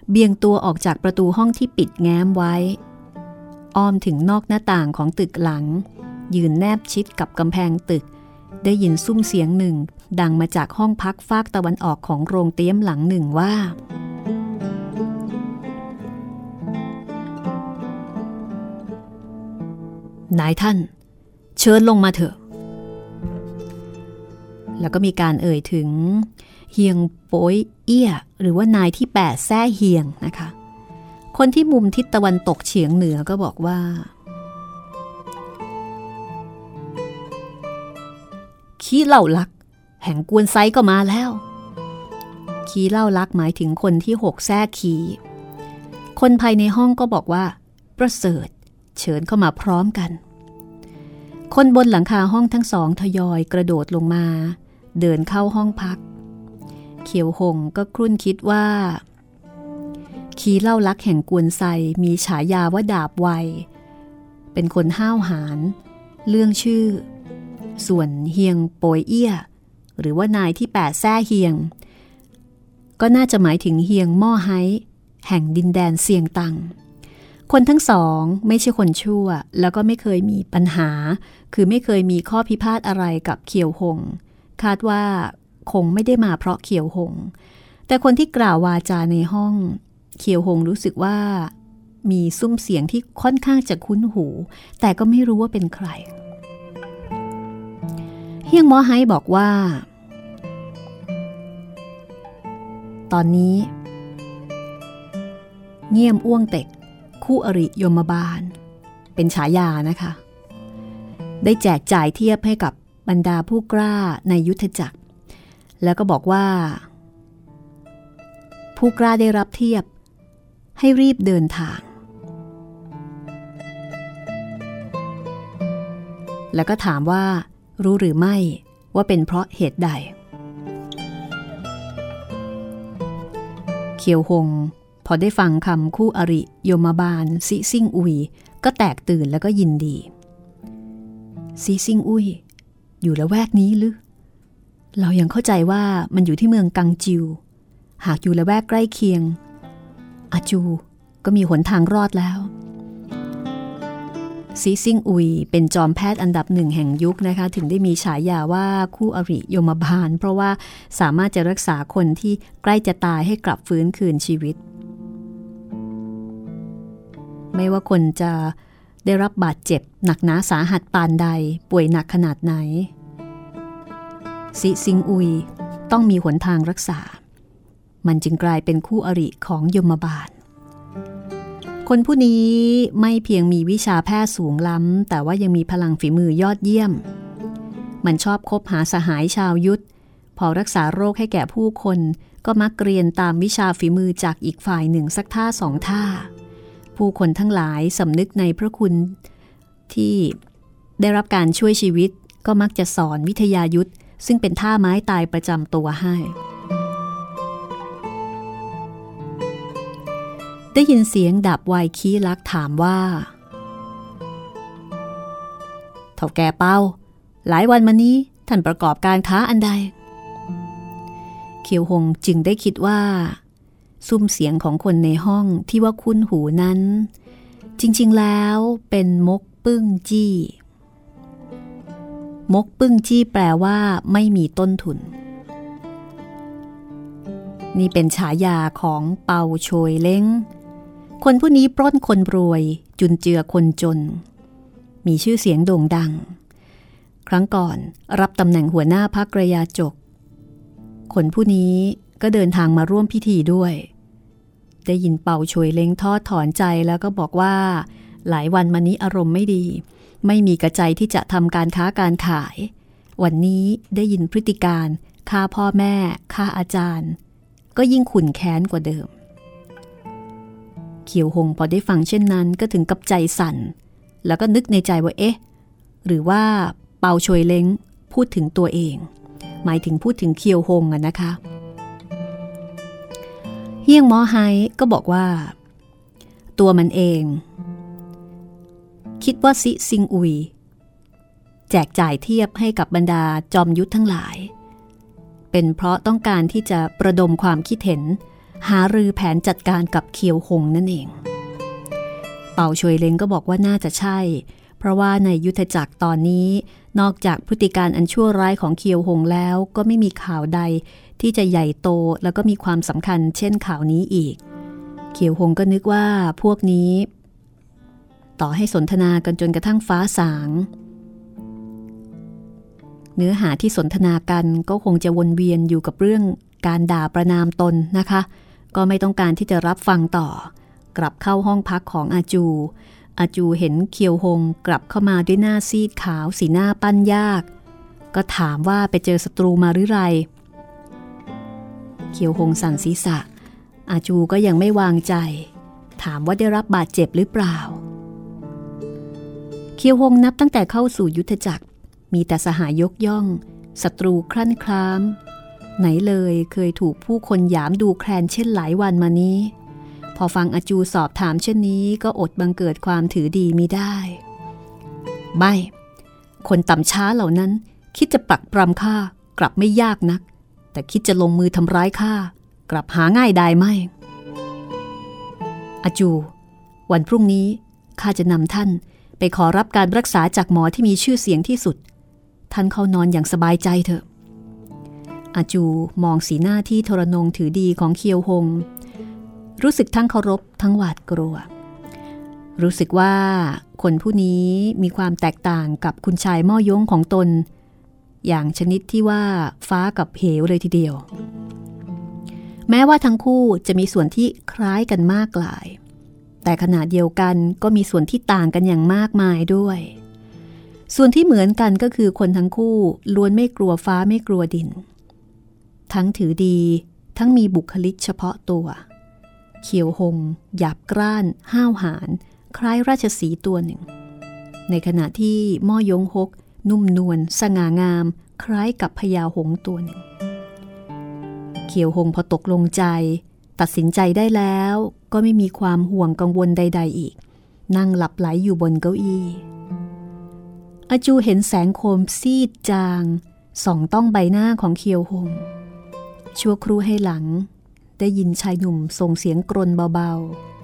[0.10, 2.56] เบี่ยงตัวออกจากประตูห้องที่ปิดแง้มไว้
[3.78, 5.66] อ้อมถึงนอกหน้าต่างของตึกหลัง
[6.36, 8.04] ยืนแนบชิดกับกำแพงตึก
[8.64, 9.76] ได้ยินซุ้มเสียงหนึ่ง
[10.20, 13.54] ดังมาจากห้องพักฟากตะวันออกของโรงเตี้ยมหลังหนึ่งว่า
[20.40, 20.78] นายท่าน
[21.60, 22.36] เชิญลงมาเถอะ
[24.80, 25.88] แล้วก็มีการเอ่ยถึง
[26.78, 26.98] เฮียง
[27.28, 27.56] โป้ย
[27.86, 28.12] เอี้ย
[28.42, 30.48] หรือว่านายที่แปดแซ่เฮียงนะคะ
[31.38, 33.80] คนที่มุมทิศตะวันตกเฉียงเหนือก็บอกว่า
[38.84, 39.50] ขี้เหล่าลัก
[40.04, 41.30] แห่งกวนไซก็มาแล้ว
[42.70, 44.96] ขี้เหล่าลักหมายถึงคนที่หกแซ่ขี
[46.20, 47.46] คนภายในห้องก็บอกว่า
[47.98, 48.48] ประเสริฐ
[49.00, 50.12] เชิญเข้ามาพร้อมกัน
[51.56, 54.26] คนบนหลังคาห้องทั้งสองทยอยกระโดดลงมา
[55.00, 55.98] เดินเข้าห้องพัก
[57.06, 58.66] เขียวหงก็ครุ่นคิดว่า
[60.40, 61.62] ขีเล่าลักแห่งกวนไซ
[62.04, 63.28] มีฉายาว่าดาบไว
[64.54, 65.60] เป็นคนห้าวหาญ
[66.30, 66.86] เรื่องชื่อ
[67.88, 69.34] ส่วนเฮียงโปยเอี้ย
[70.00, 71.54] หรือว่านายที่แปดแซ่เฮียง
[73.02, 74.50] ก็น่าจะหมายถึงเฮียงม่อไฮ
[75.28, 76.56] แห่งดินแดนเสียงตัง
[77.52, 79.28] คนทั้งสองไม่ใช่คนชั่ว
[79.60, 80.90] แล้วก็ไม่เคยมีปัญหา
[81.54, 84.00] คือไม่เคยมีข้อพิพาทอะไรกับเขียวหง
[84.64, 85.04] คาดว่า
[85.72, 87.14] คงไม่ได้มาเพราะเขียวหง
[87.88, 89.54] แต่คนที่กล่าววาจาในห้อง
[90.20, 91.18] เขียวหงรู้สึกว่า
[92.12, 94.26] มีซุ้มเสียงที่ค่อนข้างจะคุ้นหู
[94.82, 95.88] แต่ก็ไม่รู้ว่าเป็นใคร
[98.48, 99.50] เฮียงมอไฮบอกว่า
[103.14, 103.56] ตอนนี้
[105.92, 106.68] เงียมอ้วงเต็ก
[107.24, 108.42] คู่อริยมบาล
[109.16, 110.12] เป็นฉายานะคะ
[111.44, 112.74] ได้แจกจ่ายเทียบให้กับ
[113.10, 113.96] บรรดาผู้กล้า
[114.30, 114.98] ในยุทธจักร
[115.86, 116.46] แล้วก็บอกว่า
[118.78, 119.84] ผู้กล้าได้รับเทียบ
[120.80, 121.80] ให้รีบเดินทาง
[126.56, 127.24] แล้วก็ถามว่า
[127.84, 128.36] รู้หรือไม่
[128.96, 129.90] ว่าเป็นเพราะเหตุใด
[133.98, 134.48] เขียวหง
[135.06, 138.16] พอได้ฟังคำคู่อริโยมบาลซิซิ่งอุย
[138.64, 139.96] ก็แตกตื่นแล้วก็ยินดี
[141.64, 142.26] ซิซิ่งอุย
[143.02, 143.96] อยู่ละแวกนี้หรือ
[145.02, 145.84] เรายังเข้าใจว่า
[146.16, 147.24] มันอยู่ที่เมืองกังจิว
[148.06, 149.22] หากอยู่ละแวกใกล้เคียง
[150.34, 150.62] อาจู
[151.26, 152.38] ก็มีหนทางรอดแล้ว
[154.62, 158.66] ซีซิงอุยเป็นจอมแพทย์อันดับหนึ่งแห่งยุคนะคะ ถึงได้มีฉายาว่า
[158.96, 160.50] คู่อริยมบาล เพราะว่า
[161.00, 162.34] สามารถจะรักษาคนที่
[162.64, 164.56] ใกล้จะตายให้กลับฟื้นคืนชีวิต
[167.56, 168.32] ไม่ว่าคนจะ
[169.06, 171.28] ได้รับบาดเจ็บหนักหนาสาหัสปานใด
[171.72, 172.56] ป่วยหนักขนาดไหน
[174.62, 175.30] ซิซิงอุย
[175.92, 177.00] ต้องมีหนทางรักษา
[178.08, 180.30] มันจึงกลายเป็นคู่อริของยมบาล
[181.90, 182.46] คนผู้นี้
[183.02, 186.92] ไม่เพียงมีวิชาแพทย์สูงล้ำ แต่ว่ายังมีพลังฝีมือยอดเยี่ยม
[188.06, 189.84] มันชอบคบหาสหายชาวยุทธ
[190.38, 192.00] พอรักษาโรคให้แก่ผู้คน
[192.46, 196.04] ก็มักเรียนตามวิชาฝีมือจากอีกฝ่ายหนึ่งสักท่าสองท่า
[196.98, 198.94] ผู้คนทั้งหลายสำนึกในพระคุณ
[199.94, 200.16] ที่
[201.02, 202.10] ได้รับการช่วยชีวิต
[202.46, 203.92] ก็มักจะสอนวิทยายุทธ
[204.26, 206.16] ซึ่งเป็นท่าไม้ตายประจำตัวให้
[210.74, 213.00] ได้ยินเสียงดับไวคีลักถามว่า
[216.16, 216.78] เท่าแก่เป้า
[217.50, 218.16] หลายวันมานี้
[218.48, 219.70] ท่านประกอบการค้าอันใด
[221.64, 223.00] เคียวหงจึงได้คิดว่า
[224.08, 226.80] ซุ้มเสียงของคนในห้องที่ว่าคุ้นหูนั้น
[227.80, 228.58] จริงๆแล้ว
[228.90, 230.34] เป็นมกปึ้งจี้
[232.54, 233.78] มกปึ้งจี้แปลว่า
[234.12, 234.98] ไม่มีต้นทุน
[237.78, 240.26] นี่เป็นฉายาของเปาโชยเล้ง
[241.24, 242.64] คนผู้นี้ปล้นคนรวย
[243.00, 244.00] จุนเจือคนจน
[245.08, 246.12] มีชื่อเสียงโด่งดัง
[247.28, 247.78] ครั้งก่อน
[248.20, 249.94] รับตำแหน่งหัวหน้าพักกระยาจก
[251.14, 251.74] คนผู้นี้
[252.22, 253.74] ก็เดินทางมาร่วมพิธีด้วย
[254.86, 257.56] ได้ยินเป่าช่วยเล้งทอดถอนใจแล้วก็บอกว่า
[258.30, 259.64] หลายวันมานี้อารมณ์ไม่ดี
[260.28, 262.56] ไม่มีกระใจที่จะทำการค้าการขาย
[263.24, 263.66] วันนี้
[263.96, 264.88] ได้ยินพฤติการ
[265.30, 265.96] ฆ่าพ่อแม่
[266.34, 267.12] ฆ่าอาจารย์
[267.78, 269.08] ก็ยิ่งขุนแค้นกว่าเดิม
[271.06, 273.56] เขียวหงพอได้ฟังเช่นนั้นก็ถึงกับใจสั่น
[274.28, 275.36] แล้วก็นึกในใจว่าเอ๊ะ
[276.06, 276.42] หรือว่า
[277.00, 277.66] เปาชวยเล้ง
[278.14, 278.96] พูดถึงตัวเอง
[279.66, 281.32] หมายถึงพูดถึงเคียวหงอะนะคะ
[283.84, 284.36] เฮียงมอไฮ
[284.80, 285.26] ก็บอกว่า
[286.60, 287.22] ตัวมันเอง
[289.26, 290.34] คิดว่าซิซิงอุย
[291.72, 293.24] แจกจ่ายเทียบให้กับบรรดา
[293.54, 294.36] จอมยุทธทั้งหลาย
[295.52, 298.02] เป็นเพราะต้องการที่จะประดมความคิดเห็น
[298.70, 301.08] หารือแผนจัดการกับเคียวหงนั่นเอง
[302.54, 304.20] เป่าชวยเลงก็บอกว่าน่าจะใช่
[304.78, 306.50] เพราะว่าในยุทธจักรตอนนี้
[307.00, 310.62] นอกจากพฤติการอันชั่วร้ายของเคียวหงแล้วก็ไม่มีข่าวใด
[311.22, 311.90] ที่จะใหญ่โต
[312.24, 314.36] แล้วก็มีความสำคัญเช่นข่าวนี้อีก
[315.14, 316.06] เขียวหงก็นึกว่า
[316.42, 316.92] พวกนี้
[318.42, 320.50] ต่อให้สนทนากันจนกระทั่งฟ้าสาง
[323.16, 326.24] เนื้อหาที่สนทนากันก็คงจะวนเวียนอยู่กับเรื่อง
[326.68, 328.22] การด่าประนามตนนะคะ
[328.76, 330.28] ก็ไม่ต้องการที่จะรับฟังต่อ
[330.98, 332.46] กลับเข้าห้องพักของอาจู
[333.20, 337.44] อาจูเห็นเคียวหงกลับเข้ามาด้วยหน้าซีดขาวสีหน้าปั้นยาก
[338.16, 340.00] ก็ถามว่าไปเจอศัตรูมาหรือไร
[342.12, 343.18] เคียวหงสั่นศีรษะ
[343.92, 345.14] อาจูก็ยังไม่วางใจ
[346.04, 347.58] ถามว่าได้รับบาดเจ็บหรือเปล่า
[349.78, 351.66] เคียวหงนับตั้งแต่เข้าสู่ยุทธจักร
[352.14, 353.26] มีแต่สหายยกย่อง
[353.82, 355.02] ศัตรูครั่นคราม
[355.80, 359.38] ไหนเลยเคยถูกผู้คนหยามดูแคลนเช่นหลายวันมานี้
[360.16, 363.94] พอฟังอาจูสอบถามเช่นนี้ก็อดบังเกิดความถือดีมิได้
[365.38, 365.54] ไม่
[366.48, 367.52] คนต่ำช้าเหล่านั้น
[367.98, 368.96] คิดจะปักปรำข้า
[369.40, 370.22] กลับไม่ยากนัก
[370.72, 372.14] แต่คิดจะลงมือทำร้ายข้า
[372.72, 373.74] กลับหาง่ายได้ไม่
[375.84, 376.10] อาจู
[376.92, 377.48] วันพรุ่งนี้
[378.02, 378.70] ข้าจะนำท่าน
[379.18, 381.76] ไปขอรับการรักษาจากหมอที่มีชื่อเสียงที่สุด
[382.54, 384.04] ท่านเข้านอนอย่างสบายใจเถอะ
[385.36, 385.64] อาจู
[386.04, 388.46] มองสีหน้าที่ทรนงถือดีของเคียวหง
[389.64, 391.36] รู้สึกทั้งเคารพทั้งหวาดกลัว
[392.62, 393.14] รู้สึกว่า
[393.84, 394.48] คนผู้นี้
[394.84, 397.28] มีความแตกต่างกับคุณชายม่อยงของตน
[398.28, 399.24] อย่างชนิดที่ว่า
[399.70, 400.94] ฟ้ากับเหวเลยทีเดียว
[402.70, 405.66] แม้ว่าทั้งคู่จะมีส่วนที่คล้ายกันมากหลาย
[406.46, 409.80] แต่ขณะเดียวกันก็มีส่วนที่ต่างกันอย่างมากมายด้วย
[410.96, 412.78] ส่วนที่เหมือนกันก็คือคนทั้งคู่
[413.16, 414.68] ล้วนไม่กลัวฟ้าไม่กลัวดิน
[415.94, 416.60] ทั้งถือดี
[417.18, 418.66] ทั้งมีบุคลิกเฉพาะตัว
[419.64, 420.18] เขียวหง
[420.58, 422.10] หยาบกร้าน ห้าวหาญ
[422.58, 423.82] คล้ายราชสีตัวหนึ่ง
[424.70, 426.30] ในขณะที่ม่อยงฮก
[426.70, 428.06] นุ่มนวลสง่างาม
[428.44, 430.00] คล้ายกับพญาหงตัวหนึ่ง
[431.68, 432.84] เขียวหงพอตกลงใจ
[433.60, 434.76] ตัดสินใจได้แล้ว
[435.14, 437.14] ก็ไม่มีความห่วงกังวลใด ๆ อีก
[437.78, 439.26] นั่งหลับไหลอยู่บนเก้าอี้
[440.90, 443.04] อาจูเห็นแสงโคมซีดจาง
[443.64, 445.30] ส่องต้องใบหน้าของเคียวหง
[446.40, 447.26] ชั่วครู่ให้หลัง
[448.00, 450.12] ได้ยินชายหนุ่มส่งเสียงกรนเบา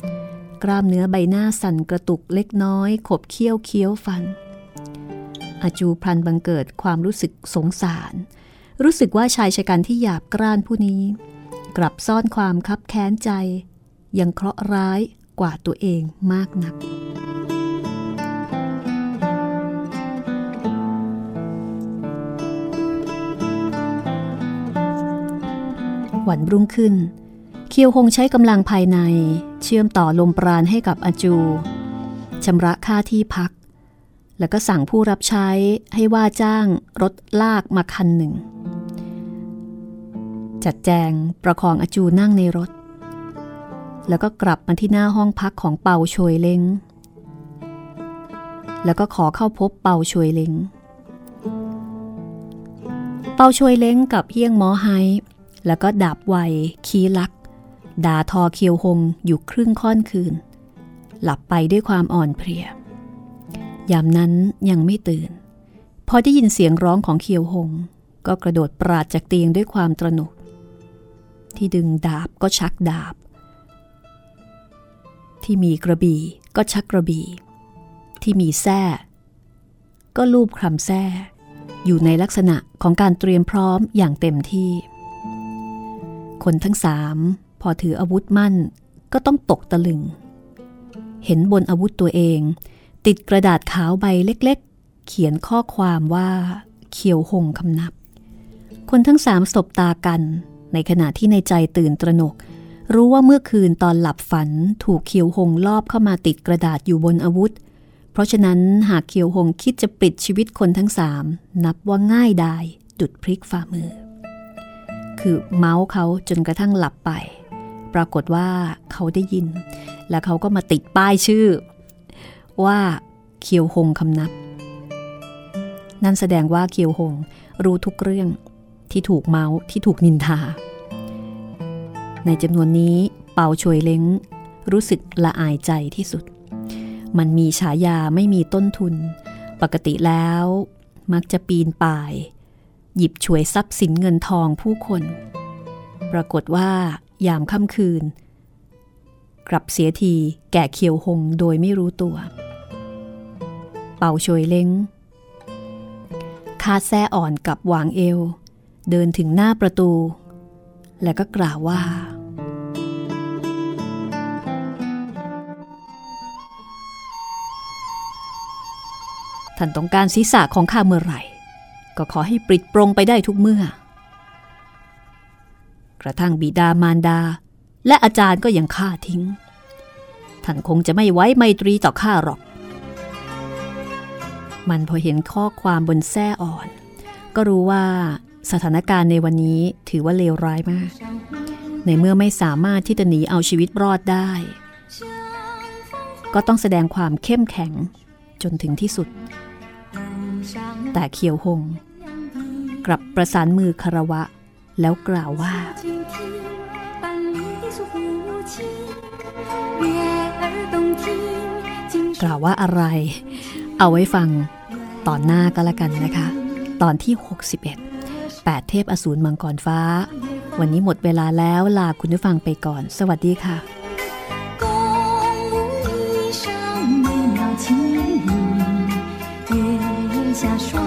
[0.06, 4.24] ๆ กล้ามเนื้อใบหน้าสั่นกระตุกเล็กน้อย ขบเคี้ยวเคี้ยวฟัน
[5.62, 8.14] อาจูพลันบังเกิดความรู้สึกสงสาร
[8.84, 11.02] รู้สึกว่าชายชะกันที่หยาบกร้านผู้นี้
[11.78, 13.32] กลับซ่อนความคับแค้นใจ
[14.20, 15.00] ยังเคราะห์ร้าย
[15.40, 16.02] กว่าตัวเอง
[16.32, 16.76] มากนัก
[26.30, 26.94] วันรุ่งขึ้น
[27.70, 28.98] เคียวหงใช้กำลังภายใน
[29.64, 31.36] เชื่อมต่อลมปราณให้กับอาจู
[32.46, 33.52] ชำระค่าที่พัก
[34.40, 35.48] แล้วก็สั่งผู้รับใช้
[35.94, 36.66] ให้ว่าจ้าง
[37.02, 38.34] รถลากมาคันหนึ่ง
[40.66, 41.12] จัดแจง
[41.44, 42.70] ประคองอาจูนั่งในรถ
[44.10, 46.62] แล้วก็กลับมาที่หน้าห้องพักของเปาโชยเล้ง
[48.86, 50.54] แล้วก็ขอเข้าพบเปาโชยเล้ง
[53.36, 54.88] เปาโชยเล้งกับเฮียงหมอไฮ
[55.68, 56.36] แล้วก็ดาบไว
[56.88, 57.32] คีลัก
[58.06, 60.34] ด่าทอเคียวหงอยู่ครึ่งค่อนคืน
[61.24, 62.66] หลับไปด้วยความอ่อนเพลีย
[63.92, 64.32] ยามนั้น
[64.70, 65.30] ยังไม่ตื่น
[66.08, 67.70] พพอได้ยินเสียงร้องของเคียวหง
[68.28, 70.32] ก็กระโดดปราดจากเตียงด้วยความตระหนก
[71.58, 73.16] ที่ดึงดาบก็ชักดาบ
[75.44, 76.22] ที่มีกระบี่
[76.56, 77.28] ก็ชักกระบี่
[78.22, 78.82] ที่มีแส้
[80.18, 81.04] ก็ลูบคลำแส้
[81.86, 84.72] อยู่ในลักษณะของการเตรียมพร้อมอย่างเต็มที่
[86.44, 87.18] คนทั้งสาม
[87.62, 88.56] พอถืออาวุธมั่น
[89.14, 90.02] ก็ต้องตกตะลึง
[91.26, 92.40] เห็นบนอาวุธตัวเอง
[93.06, 96.30] ติดกระดาษขาวใบเล็กๆ เขียนข้อความว่า
[96.92, 97.94] เขียวหงคำนับ
[98.90, 100.22] คนทั้งสามสบตากัน
[100.74, 102.34] ในขณะที่ในใจตื่นตระหนก
[102.94, 104.50] รู้ว่าเมื่อคืนตอนหลับฝัน
[104.84, 107.52] ถูกเขียวหงลอบเข้ามาติดกระดาษอยู่บนอาวุธ
[108.12, 108.60] เพราะฉะนั้น
[108.90, 111.24] หากเขียวหงคิดจะปิดชีวิตคนทั้งสาม
[111.66, 112.64] นับว่าง่ายดาย
[113.00, 113.90] ดุดพริกฝ่ามือ
[115.20, 117.12] คือเมาส์เขาจนกระทั่งหลับไป
[117.94, 118.48] ปรากฏว่า
[118.92, 119.48] เขาได้ยิน
[120.10, 121.46] และเขาก็มาติดป้ายชื่อ
[122.66, 122.80] ว่า
[123.42, 124.32] เคียวหงคำนับ
[126.04, 127.14] นั่นแสดงว่าเคียวหง
[127.64, 128.28] รู้ทุกเรื่อง
[128.92, 130.40] ที่ถูกเมาส์ที่ถูกนินทา
[132.26, 132.96] ในจำนวนนี้
[133.34, 134.04] เป่าช่วยเล้ง
[134.72, 136.24] รู้สึกละอายใจที่สุด
[137.18, 138.94] มันมีฉายาไม่มีต้นทุน
[139.62, 140.44] ปกติแล้ว
[141.14, 142.14] มักจะปีนป่าย
[142.98, 145.04] หยิบฉวยทรัพย์สินเงินทองผู้คน
[146.12, 146.70] ปรากฏว่า
[147.28, 148.04] ยามค่ำคืน
[149.50, 150.14] กลับเสียที
[150.52, 152.16] แก่เคียวหงโดยไม่รู้ตัว
[153.98, 154.70] เป่าช่วยเล้ง
[156.64, 158.20] คาดแซ่อ่อนกับวางเอว
[158.90, 159.92] เดินถึงหน้าประตู
[161.04, 161.82] และก็กล่าวว่า
[169.58, 171.22] ท่านต้องการศีรษะของข้าเมื่อไหร่
[171.98, 173.64] ก็ขอให้ปริดปรงไปได้ทุกเมื่อ
[176.02, 177.20] กระทั่งบิดามารดา
[177.88, 179.22] และอาจารย์ก็ยังฆ่าทิ้ง
[180.44, 182.40] ท่านคงจะไม่ไว้ไมตรีต่อข้าหรอก
[184.70, 186.68] มันพอเห็นข้อความบนแส้อ่อน
[187.36, 187.86] ก็รู้ว่า
[188.52, 190.92] สถานการณ์ในวันนี้ถือว่าเลวร้ายมาก
[191.86, 194.30] ในเมื่อไม่สามารถที่จะหนีเอาชีวิตรอดได้
[196.34, 197.72] ก็ต้องแสดงความเข้มแข็ง
[198.44, 199.08] จนถึงที่สุด
[200.94, 201.62] แต่เคียวหง
[202.86, 204.22] กลับประสานมือคารวะ
[204.82, 205.54] แล้วกล่าวว่า
[212.22, 212.84] กล่าวว่าอะไร
[213.80, 214.30] เอาไว้ฟัง
[215.08, 216.28] ตอนหน้าก็แล้วกันนะคะ
[216.82, 217.14] ตอนที่
[217.60, 218.01] 61
[218.50, 219.80] 8 เทพอสูรมังกรฟ้า
[220.60, 223.58] วันนี้หมดเวลาแล้วลาคุณผู้ฟังไปก่อน สวัสดีค่ะ
[230.42, 230.81] 下双